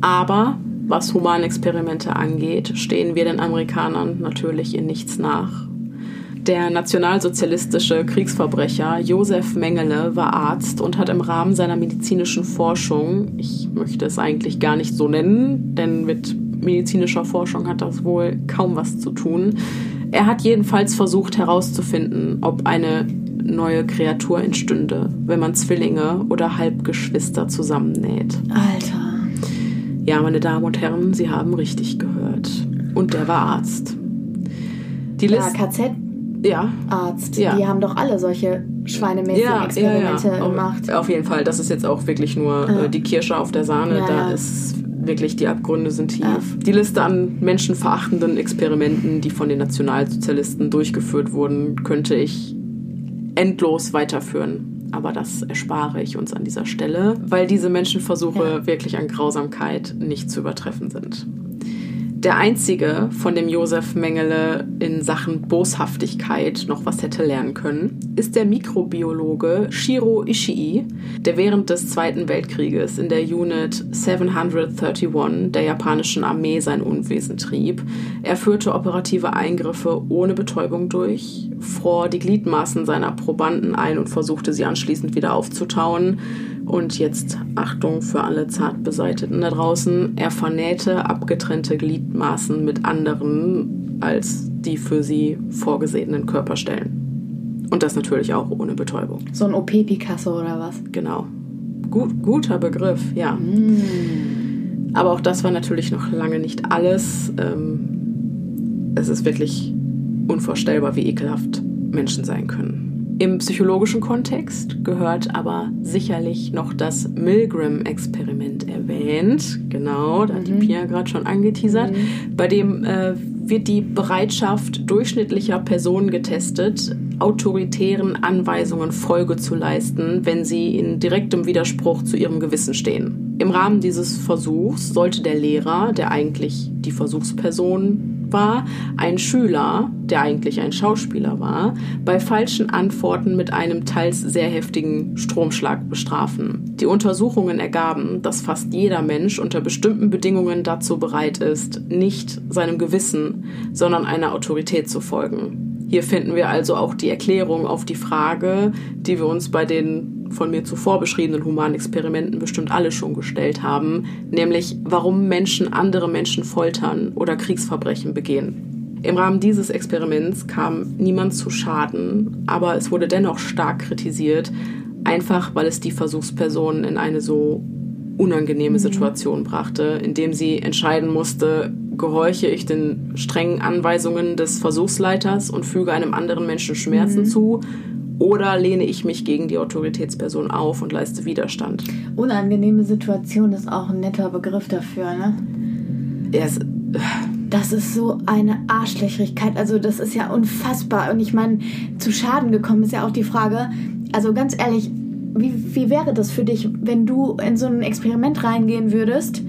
[0.00, 5.66] Aber was Humanexperimente angeht, stehen wir den Amerikanern natürlich in nichts nach.
[6.46, 13.70] Der nationalsozialistische Kriegsverbrecher Josef Mengele war Arzt und hat im Rahmen seiner medizinischen Forschung, ich
[13.74, 18.76] möchte es eigentlich gar nicht so nennen, denn mit medizinischer Forschung hat das wohl kaum
[18.76, 19.54] was zu tun.
[20.10, 23.06] Er hat jedenfalls versucht herauszufinden, ob eine
[23.42, 28.38] neue Kreatur entstünde, wenn man Zwillinge oder Halbgeschwister zusammennäht.
[28.50, 29.14] Alter.
[30.04, 32.50] Ja, meine Damen und Herren, Sie haben richtig gehört.
[32.94, 33.96] Und der war Arzt.
[35.20, 36.03] Die ja, KZ
[36.44, 36.72] ja.
[36.88, 37.36] Arzt.
[37.36, 37.56] Ja.
[37.56, 40.48] Die haben doch alle solche schweinemäßigen ja, Experimente ja, ja.
[40.48, 40.92] gemacht.
[40.92, 41.44] Auf jeden Fall.
[41.44, 44.04] Das ist jetzt auch wirklich nur äh, die Kirsche auf der Sahne.
[44.06, 44.76] Da ist
[45.06, 46.58] wirklich, die Abgründe sind tief.
[46.58, 52.54] Die Liste an menschenverachtenden Experimenten, die von den Nationalsozialisten durchgeführt wurden, könnte ich
[53.34, 54.88] endlos weiterführen.
[54.92, 60.30] Aber das erspare ich uns an dieser Stelle, weil diese Menschenversuche wirklich an Grausamkeit nicht
[60.30, 61.26] zu übertreffen sind.
[62.24, 68.34] Der einzige, von dem Josef Mengele in Sachen Boshaftigkeit noch was hätte lernen können, ist
[68.34, 70.86] der Mikrobiologe Shiro Ishii,
[71.18, 77.82] der während des Zweiten Weltkrieges in der Unit 731 der japanischen Armee sein Unwesen trieb.
[78.22, 84.52] Er führte operative Eingriffe ohne Betäubung durch, fror die Gliedmaßen seiner Probanden ein und versuchte
[84.52, 86.20] sie anschließend wieder aufzutauen.
[86.66, 90.12] Und jetzt Achtung für alle Zartbeseiteten da draußen.
[90.16, 97.66] Er vernähte abgetrennte Gliedmaßen mit anderen als die für sie vorgesehenen Körperstellen.
[97.70, 99.20] Und das natürlich auch ohne Betäubung.
[99.32, 100.80] So ein OP-Picasso oder was?
[100.92, 101.26] Genau.
[101.90, 103.32] Gut, guter Begriff, ja.
[103.32, 104.90] Mm.
[104.94, 107.32] Aber auch das war natürlich noch lange nicht alles.
[107.36, 109.73] Ähm, es ist wirklich
[110.28, 113.16] unvorstellbar, wie ekelhaft Menschen sein können.
[113.20, 119.60] Im psychologischen Kontext gehört aber sicherlich noch das Milgram-Experiment erwähnt.
[119.68, 120.60] Genau, da hat mhm.
[120.60, 121.92] die Pia gerade schon angeteasert.
[121.92, 122.36] Mhm.
[122.36, 130.44] Bei dem äh, wird die Bereitschaft durchschnittlicher Personen getestet, autoritären Anweisungen Folge zu leisten, wenn
[130.44, 133.36] sie in direktem Widerspruch zu ihrem Gewissen stehen.
[133.38, 138.66] Im Rahmen dieses Versuchs sollte der Lehrer, der eigentlich die Versuchsperson war
[138.98, 141.74] ein Schüler, der eigentlich ein Schauspieler war,
[142.04, 146.76] bei falschen Antworten mit einem teils sehr heftigen Stromschlag bestrafen.
[146.76, 152.76] Die Untersuchungen ergaben, dass fast jeder Mensch unter bestimmten Bedingungen dazu bereit ist, nicht seinem
[152.76, 155.73] Gewissen, sondern einer Autorität zu folgen.
[155.94, 160.26] Hier finden wir also auch die Erklärung auf die Frage, die wir uns bei den
[160.30, 166.08] von mir zuvor beschriebenen humanen Experimenten bestimmt alle schon gestellt haben, nämlich warum Menschen andere
[166.08, 168.98] Menschen foltern oder Kriegsverbrechen begehen.
[169.04, 174.50] Im Rahmen dieses Experiments kam niemand zu Schaden, aber es wurde dennoch stark kritisiert,
[175.04, 177.62] einfach weil es die Versuchspersonen in eine so
[178.16, 178.78] unangenehme.
[178.78, 185.92] Situation brachte, indem sie entscheiden musste, gehorche ich den strengen Anweisungen des Versuchsleiters und füge
[185.92, 187.26] einem anderen Menschen Schmerzen mhm.
[187.26, 187.60] zu
[188.18, 191.84] oder lehne ich mich gegen die Autoritätsperson auf und leiste Widerstand?
[192.16, 195.34] Unangenehme Situation ist auch ein netter Begriff dafür, ne?
[196.32, 196.60] Ja, es,
[197.50, 199.56] das ist so eine Arschlöchrigkeit.
[199.56, 201.10] Also, das ist ja unfassbar.
[201.12, 201.58] Und ich meine,
[201.98, 203.70] zu Schaden gekommen ist ja auch die Frage.
[204.12, 204.90] Also, ganz ehrlich,
[205.34, 209.42] wie, wie wäre das für dich, wenn du in so ein Experiment reingehen würdest?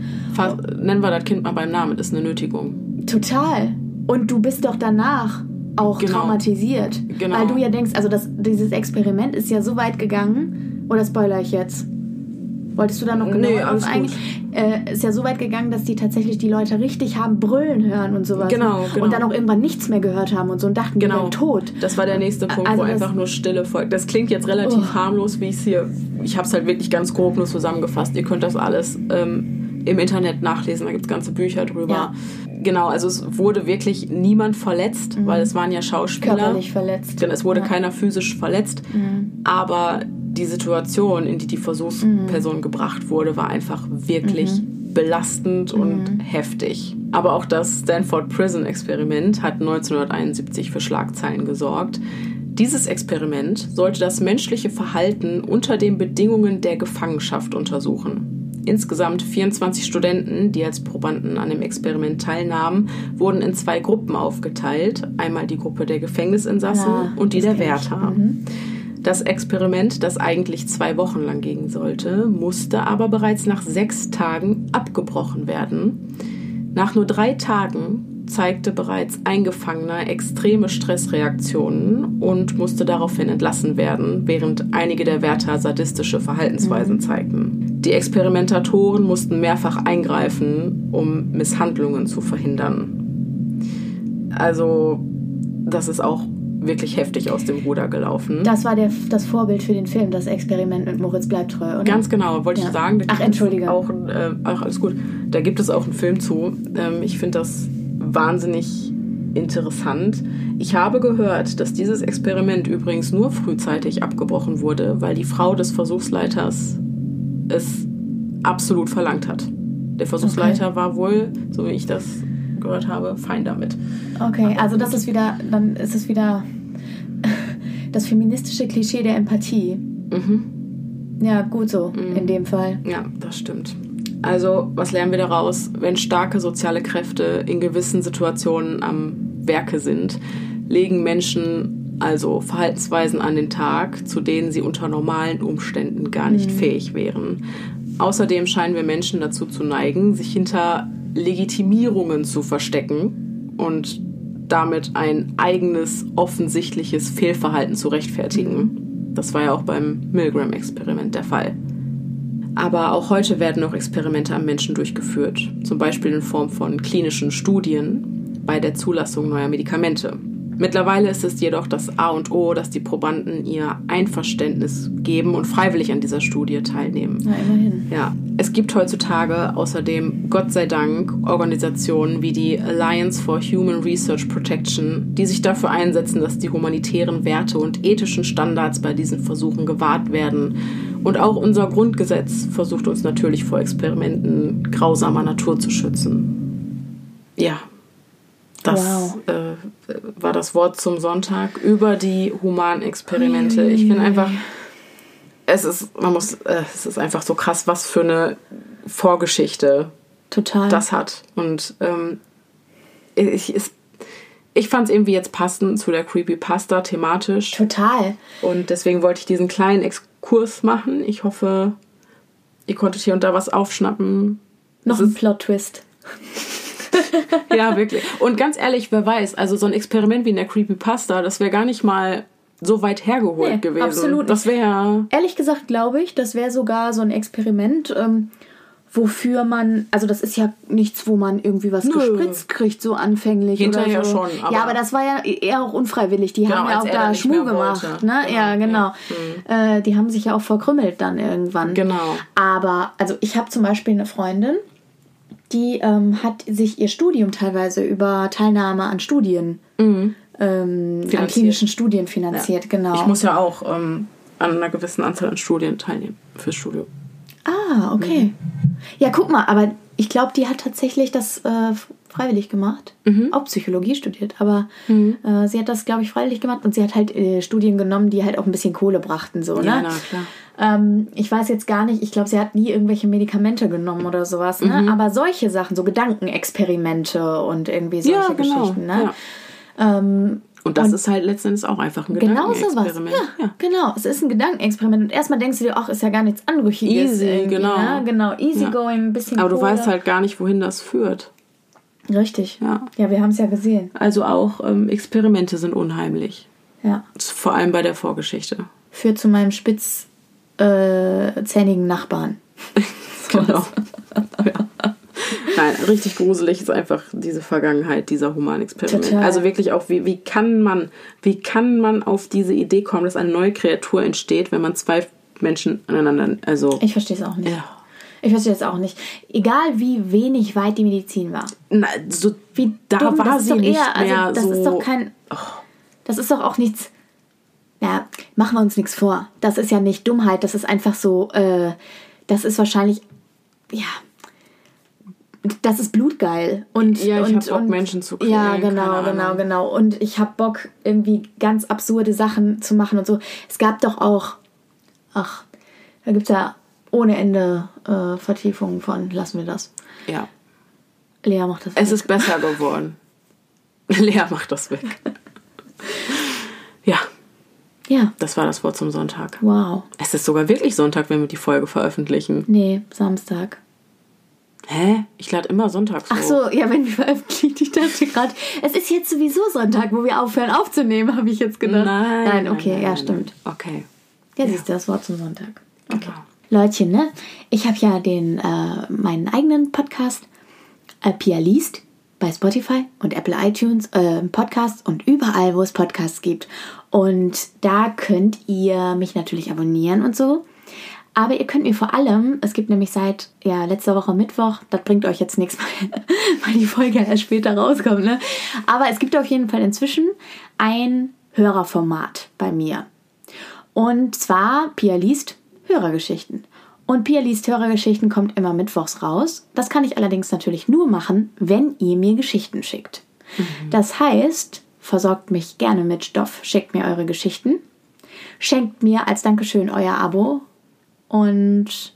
[0.78, 3.06] Nennen wir das Kind mal beim Namen, das ist eine Nötigung.
[3.06, 3.76] Total.
[4.08, 5.44] Und du bist doch danach
[5.76, 6.20] auch genau.
[6.20, 7.02] traumatisiert.
[7.20, 7.38] Genau.
[7.38, 11.42] Weil du ja denkst, also das, dieses Experiment ist ja so weit gegangen, oder spoiler
[11.42, 11.88] ich jetzt?
[12.76, 14.18] Wolltest du da noch genau nee, alles eigentlich?
[14.52, 18.16] Äh, ist ja so weit gegangen, dass die tatsächlich die Leute richtig haben brüllen hören
[18.16, 18.50] und sowas.
[18.50, 19.06] Genau, genau.
[19.06, 21.26] Und dann auch irgendwann nichts mehr gehört haben und so und dachten, genau.
[21.26, 21.74] die tot.
[21.80, 23.94] Das war der nächste Punkt, also wo einfach nur Stille folgt.
[23.94, 24.94] Das klingt jetzt relativ oh.
[24.94, 25.90] harmlos, wie ich es hier.
[26.24, 28.16] Ich habe es halt wirklich ganz grob nur zusammengefasst.
[28.16, 31.94] Ihr könnt das alles ähm, im Internet nachlesen, da gibt es ganze Bücher drüber.
[31.94, 32.14] Ja.
[32.62, 35.28] Genau, also es wurde wirklich niemand verletzt, mhm.
[35.28, 36.36] weil es waren ja Schauspieler.
[36.36, 37.22] Körperlich verletzt.
[37.22, 37.68] Denn es wurde ja.
[37.68, 38.82] keiner physisch verletzt.
[38.92, 39.42] Mhm.
[39.44, 40.02] Aber
[40.36, 42.62] die Situation, in die die Versuchsperson mhm.
[42.62, 44.94] gebracht wurde, war einfach wirklich mhm.
[44.94, 46.20] belastend und mhm.
[46.20, 46.96] heftig.
[47.12, 52.00] Aber auch das Stanford Prison Experiment hat 1971 für Schlagzeilen gesorgt.
[52.58, 58.64] Dieses Experiment sollte das menschliche Verhalten unter den Bedingungen der Gefangenschaft untersuchen.
[58.66, 65.08] Insgesamt 24 Studenten, die als Probanden an dem Experiment teilnahmen, wurden in zwei Gruppen aufgeteilt.
[65.18, 68.12] Einmal die Gruppe der Gefängnisinsassen ja, und die der Wärter.
[68.12, 68.46] Mhm.
[69.06, 74.66] Das Experiment, das eigentlich zwei Wochen lang gehen sollte, musste aber bereits nach sechs Tagen
[74.72, 76.72] abgebrochen werden.
[76.74, 84.24] Nach nur drei Tagen zeigte bereits ein Gefangener extreme Stressreaktionen und musste daraufhin entlassen werden,
[84.26, 87.02] während einige der Wärter sadistische Verhaltensweisen mhm.
[87.02, 87.82] zeigten.
[87.82, 93.62] Die Experimentatoren mussten mehrfach eingreifen, um Misshandlungen zu verhindern.
[94.36, 95.00] Also,
[95.64, 96.24] das ist auch
[96.68, 98.42] wirklich heftig aus dem Ruder gelaufen.
[98.44, 101.84] Das war der, das Vorbild für den Film, das Experiment mit Moritz bleibt treu, oder?
[101.84, 102.68] Ganz genau, wollte Ja.
[102.68, 103.02] ich sagen.
[103.08, 103.72] Ach, entschuldige.
[103.72, 104.96] Auch, äh, ach, alles gut.
[105.30, 106.54] Da gibt es auch einen Film zu.
[106.76, 107.68] Ähm, ich finde das
[108.00, 108.92] wahnsinnig
[109.34, 110.24] interessant.
[110.58, 115.72] Ich habe gehört, dass dieses Experiment übrigens nur frühzeitig abgebrochen wurde, weil die Frau des
[115.72, 116.80] Versuchsleiters
[117.50, 117.86] es
[118.44, 119.44] absolut verlangt hat.
[119.52, 122.06] Der Versuchsleiter war wohl, so wie ich das
[122.60, 123.78] gehört habe, fein damit.
[124.26, 126.44] Okay, also das ist wieder, dann ist es wieder
[127.96, 129.78] das feministische Klischee der Empathie.
[131.22, 132.80] Ja, gut so, in dem Fall.
[132.86, 133.76] Ja, das stimmt.
[134.22, 135.72] Also, was lernen wir daraus?
[135.80, 140.20] Wenn starke soziale Kräfte in gewissen Situationen am Werke sind,
[140.68, 146.52] legen Menschen also Verhaltensweisen an den Tag, zu denen sie unter normalen Umständen gar nicht
[146.52, 147.46] fähig wären.
[147.98, 154.02] Außerdem scheinen wir Menschen dazu zu neigen, sich hinter Legitimierungen zu verstecken und
[154.48, 159.14] damit ein eigenes offensichtliches Fehlverhalten zu rechtfertigen.
[159.14, 161.56] Das war ja auch beim Milgram-Experiment der Fall.
[162.56, 167.32] Aber auch heute werden noch Experimente am Menschen durchgeführt, zum Beispiel in Form von klinischen
[167.32, 170.18] Studien bei der Zulassung neuer Medikamente.
[170.58, 175.46] Mittlerweile ist es jedoch das A und O, dass die Probanden ihr Einverständnis geben und
[175.46, 177.20] freiwillig an dieser Studie teilnehmen.
[177.24, 177.88] Na, immerhin.
[177.92, 184.30] Ja, es gibt heutzutage außerdem, Gott sei Dank, Organisationen wie die Alliance for Human Research
[184.30, 189.66] Protection, die sich dafür einsetzen, dass die humanitären Werte und ethischen Standards bei diesen Versuchen
[189.66, 190.56] gewahrt werden.
[191.04, 197.26] Und auch unser Grundgesetz versucht uns natürlich vor Experimenten grausamer Natur zu schützen.
[197.38, 197.60] Ja,
[198.66, 199.18] das Wow.
[199.28, 199.56] äh,
[200.18, 203.64] war das Wort zum Sonntag über die Humanexperimente.
[203.64, 204.30] Ich finde einfach,
[205.46, 208.38] es ist, man muss, äh, es ist einfach so krass, was für eine
[208.88, 209.92] Vorgeschichte
[210.30, 210.70] Total.
[210.70, 211.22] das hat.
[211.36, 212.20] Und ähm,
[213.16, 213.74] ich, ist,
[214.54, 217.52] ich fand es irgendwie jetzt passend zu der Creepypasta thematisch.
[217.52, 218.16] Total.
[218.42, 221.04] Und deswegen wollte ich diesen kleinen Exkurs machen.
[221.06, 221.74] Ich hoffe,
[222.68, 224.40] ihr konntet hier und da was aufschnappen.
[224.84, 225.84] Noch Es ein ist- Plot-Twist.
[227.56, 228.04] Ja, wirklich.
[228.20, 231.50] Und ganz ehrlich, wer weiß, also so ein Experiment wie in der Creepypasta, das wäre
[231.52, 232.26] gar nicht mal
[232.62, 233.84] so weit hergeholt Nee, gewesen.
[233.86, 238.32] absolut Das wäre Ehrlich gesagt glaube ich, das wäre sogar so ein Experiment, ähm,
[238.94, 241.92] wofür man, also das ist ja nichts, wo man irgendwie was Nö.
[241.94, 244.12] gespritzt kriegt, so anfänglich Hinterher oder so.
[244.26, 246.32] schon, aber- ja, aber das war ja eher auch unfreiwillig.
[246.32, 248.22] Die Genau, haben ja auch da Schmuh gemacht, ne?
[248.26, 248.94] Genau, ja, genau.
[249.50, 249.76] ja.
[249.78, 251.74] Äh, die haben sich ja auch verkrümmelt dann irgendwann.
[251.74, 252.16] Genau.
[252.36, 254.56] Aber, also ich habe zum Beispiel eine Freundin,
[255.52, 262.08] die ähm, hat sich ihr Studium teilweise über Teilnahme an Studien, ähm, an klinischen Studien
[262.08, 262.96] finanziert, genau.
[262.96, 264.08] Ich muss ja auch ähm,
[264.40, 266.88] an einer gewissen Anzahl an Studien teilnehmen fürs Studium.
[267.46, 268.34] Ah, okay.
[268.98, 271.74] Ja, guck mal, aber ich glaube, die hat tatsächlich das äh,
[272.10, 272.96] freiwillig gemacht.
[273.06, 273.34] Mhm.
[273.34, 276.96] Auch Psychologie studiert, aber äh, sie hat das, glaube ich, freiwillig gemacht und sie hat
[276.96, 279.84] halt äh, Studien genommen, die halt auch ein bisschen Kohle brachten, so, Ja, ne?
[279.84, 280.24] na klar.
[280.58, 284.26] Ähm, ich weiß jetzt gar nicht, ich glaube, sie hat nie irgendwelche Medikamente genommen oder
[284.26, 284.84] sowas, ne?
[284.84, 284.90] Mhm.
[284.90, 289.12] Aber solche Sachen, so Gedankenexperimente und irgendwie solche Ja, genau, Geschichten, ne?
[289.78, 289.98] ja.
[289.98, 292.48] Ähm, Und das ist halt letztendlich auch einfach ein Genau.
[292.54, 293.16] Gedankenexperiment.
[293.40, 293.94] Ja, genau.
[293.96, 295.04] Es ist ein Gedankenexperiment.
[295.04, 297.12] Und erstmal denkst du dir, ach, ist ja gar nichts Anrüchiges.
[297.12, 297.78] Easy, irgendwie, genau.
[297.78, 298.02] Ne?
[298.06, 298.70] Genau, easy Ja.
[298.70, 299.72] going, ein bisschen Aber du Kohle.
[299.74, 301.32] weißt halt gar nicht, wohin das führt.
[302.10, 302.60] Richtig.
[302.62, 302.86] Ja.
[302.98, 303.92] Ja, wir haben es ja gesehen.
[303.94, 306.48] Also auch ähm, Experimente sind unheimlich.
[306.84, 307.04] Ja.
[307.20, 308.58] Vor allem bei der Vorgeschichte.
[308.92, 310.15] Führt zu meinem spitzzähnigen
[310.58, 312.38] äh, zähnigen Nachbarn.
[313.30, 313.66] Genau.
[314.46, 314.96] ja.
[315.58, 319.10] Nein, richtig gruselig ist einfach diese Vergangenheit dieser Humanexperimente.
[319.10, 319.24] Total.
[319.26, 320.90] Also wirklich auch, wie, wie kann man,
[321.24, 325.08] wie kann man auf diese Idee kommen, dass eine neue Kreatur entsteht, wenn man zwei
[325.42, 327.50] Menschen aneinander, also Ich verstehe es auch nicht.
[327.50, 327.64] ja.
[328.22, 328.98] Ich verstehe es auch nicht.
[329.30, 331.46] Egal wie wenig weit die Medizin war.
[331.70, 334.50] Na, so Wie da dumm, war sie nicht eher, mehr also das so.
[334.50, 334.54] Oh.
[334.54, 335.12] ist doch kein.
[336.06, 336.90] Das ist doch auch nichts.
[337.86, 339.30] Ja, machen wir uns nichts vor.
[339.42, 341.74] Das ist ja nicht Dummheit, das ist einfach so, äh,
[342.28, 343.02] das ist wahrscheinlich,
[343.72, 343.86] ja,
[345.62, 346.66] das ist blutgeil.
[346.74, 349.68] Und, Ja, ich hab Bock, und, Menschen zu Ja, quälen, genau, genau, genau.
[349.68, 353.20] Und ich habe Bock, irgendwie ganz absurde Sachen zu machen und so.
[353.48, 354.38] Es gab doch auch,
[355.14, 355.44] ach,
[356.04, 356.56] da gibt es ja
[356.92, 359.74] ohne Ende äh, Vertiefungen von, lassen wir das.
[360.08, 360.28] ja.
[361.24, 361.74] Lea macht das.
[361.76, 361.94] Es weg.
[361.96, 362.98] ist besser geworden.
[363.88, 364.86] Lea macht das weg.
[367.88, 369.38] ja, ja, das war das Wort zum Sonntag.
[369.42, 369.84] wow.
[369.98, 372.44] Es ist sogar wirklich Sonntag, wenn wir die Folge veröffentlichen.
[372.48, 373.58] Nee, Samstag.
[374.68, 375.06] Hä?
[375.20, 376.28] Ich lade immer sonntags Ach hoch.
[376.28, 377.56] so, ja, wenn wir veröffentlichen.
[377.62, 378.34] Ich dachte gerade,
[378.64, 381.86] es ist jetzt sowieso Sonntag, wo wir aufhören aufzunehmen, habe ich jetzt gedacht.
[381.86, 383.34] Nein, Nein, okay, nein, ja, nein, stimmt.
[383.44, 383.54] nein.
[383.54, 383.86] Okay.
[384.38, 385.62] Ja, siehst du, das Wort zum Sonntag.
[385.94, 386.06] Okay.
[386.06, 386.62] Genau.
[386.64, 387.10] Leutchen, ne?
[387.52, 390.24] Ich habe ja den, äh, meinen eigenen Podcast,
[391.04, 391.82] äh, Pia liest,
[392.26, 396.48] bei Spotify und Apple iTunes, äh, Podcasts und überall, wo es Podcasts gibt.
[396.90, 400.44] Und da könnt ihr mich natürlich abonnieren und so.
[401.14, 404.82] Aber ihr könnt mir vor allem, es gibt nämlich seit ja, letzter Woche Mittwoch, das
[404.82, 405.60] bringt euch jetzt nichts,
[406.46, 408.20] weil die Folge erst später rauskommt, ne?
[408.66, 410.08] Aber es gibt auf jeden Fall inzwischen
[410.58, 412.88] ein Hörerformat bei mir.
[413.76, 416.44] Und zwar Pia liest Hörergeschichten.
[416.86, 419.48] Und Pia liest Hörergeschichten kommt immer mittwochs raus.
[419.56, 423.04] Das kann ich allerdings natürlich nur machen, wenn ihr mir Geschichten schickt.
[423.38, 423.70] Mhm.
[423.72, 427.56] Das heißt, versorgt mich gerne mit Stoff, schickt mir eure Geschichten,
[428.38, 430.42] schenkt mir als Dankeschön euer Abo
[431.08, 431.94] und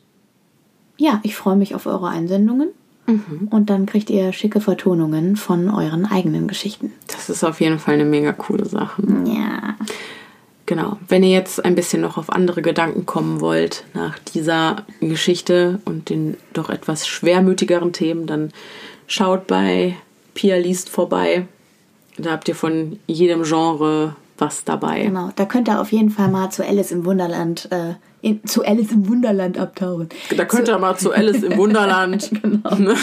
[0.98, 2.70] ja, ich freue mich auf eure Einsendungen.
[3.06, 3.48] Mhm.
[3.50, 6.94] Und dann kriegt ihr schicke Vertonungen von euren eigenen Geschichten.
[7.08, 9.02] Das ist auf jeden Fall eine mega coole Sache.
[9.26, 9.76] Ja.
[10.70, 11.00] Genau.
[11.08, 16.12] Wenn ihr jetzt ein bisschen noch auf andere Gedanken kommen wollt nach dieser Geschichte und
[16.12, 18.52] den doch etwas schwermütigeren Themen, dann
[19.08, 19.96] schaut bei
[20.36, 21.48] Pia liest vorbei.
[22.20, 25.06] Da habt ihr von jedem Genre was dabei.
[25.06, 28.64] Genau, da könnt ihr auf jeden Fall mal zu Alice im Wunderland äh, in, zu
[28.64, 30.10] Alice im Wunderland abtauchen.
[30.38, 32.30] Da könnt ihr mal zu Alice im Wunderland.
[32.44, 32.76] genau.
[32.76, 32.96] Ne?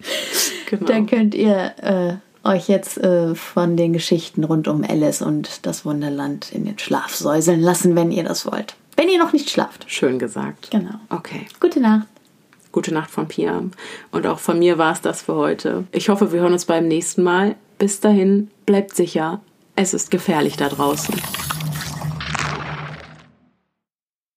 [0.70, 0.86] genau.
[0.86, 5.84] Dann könnt ihr äh, euch jetzt äh, von den Geschichten rund um Alice und das
[5.84, 8.74] Wunderland in den Schlaf säuseln lassen, wenn ihr das wollt.
[8.96, 9.84] Wenn ihr noch nicht schlaft.
[9.88, 10.70] Schön gesagt.
[10.70, 10.94] Genau.
[11.08, 11.46] Okay.
[11.60, 12.06] Gute Nacht.
[12.72, 13.62] Gute Nacht von Pia.
[14.10, 15.84] Und auch von mir war es das für heute.
[15.92, 17.56] Ich hoffe, wir hören uns beim nächsten Mal.
[17.78, 19.40] Bis dahin, bleibt sicher.
[19.76, 21.14] Es ist gefährlich da draußen.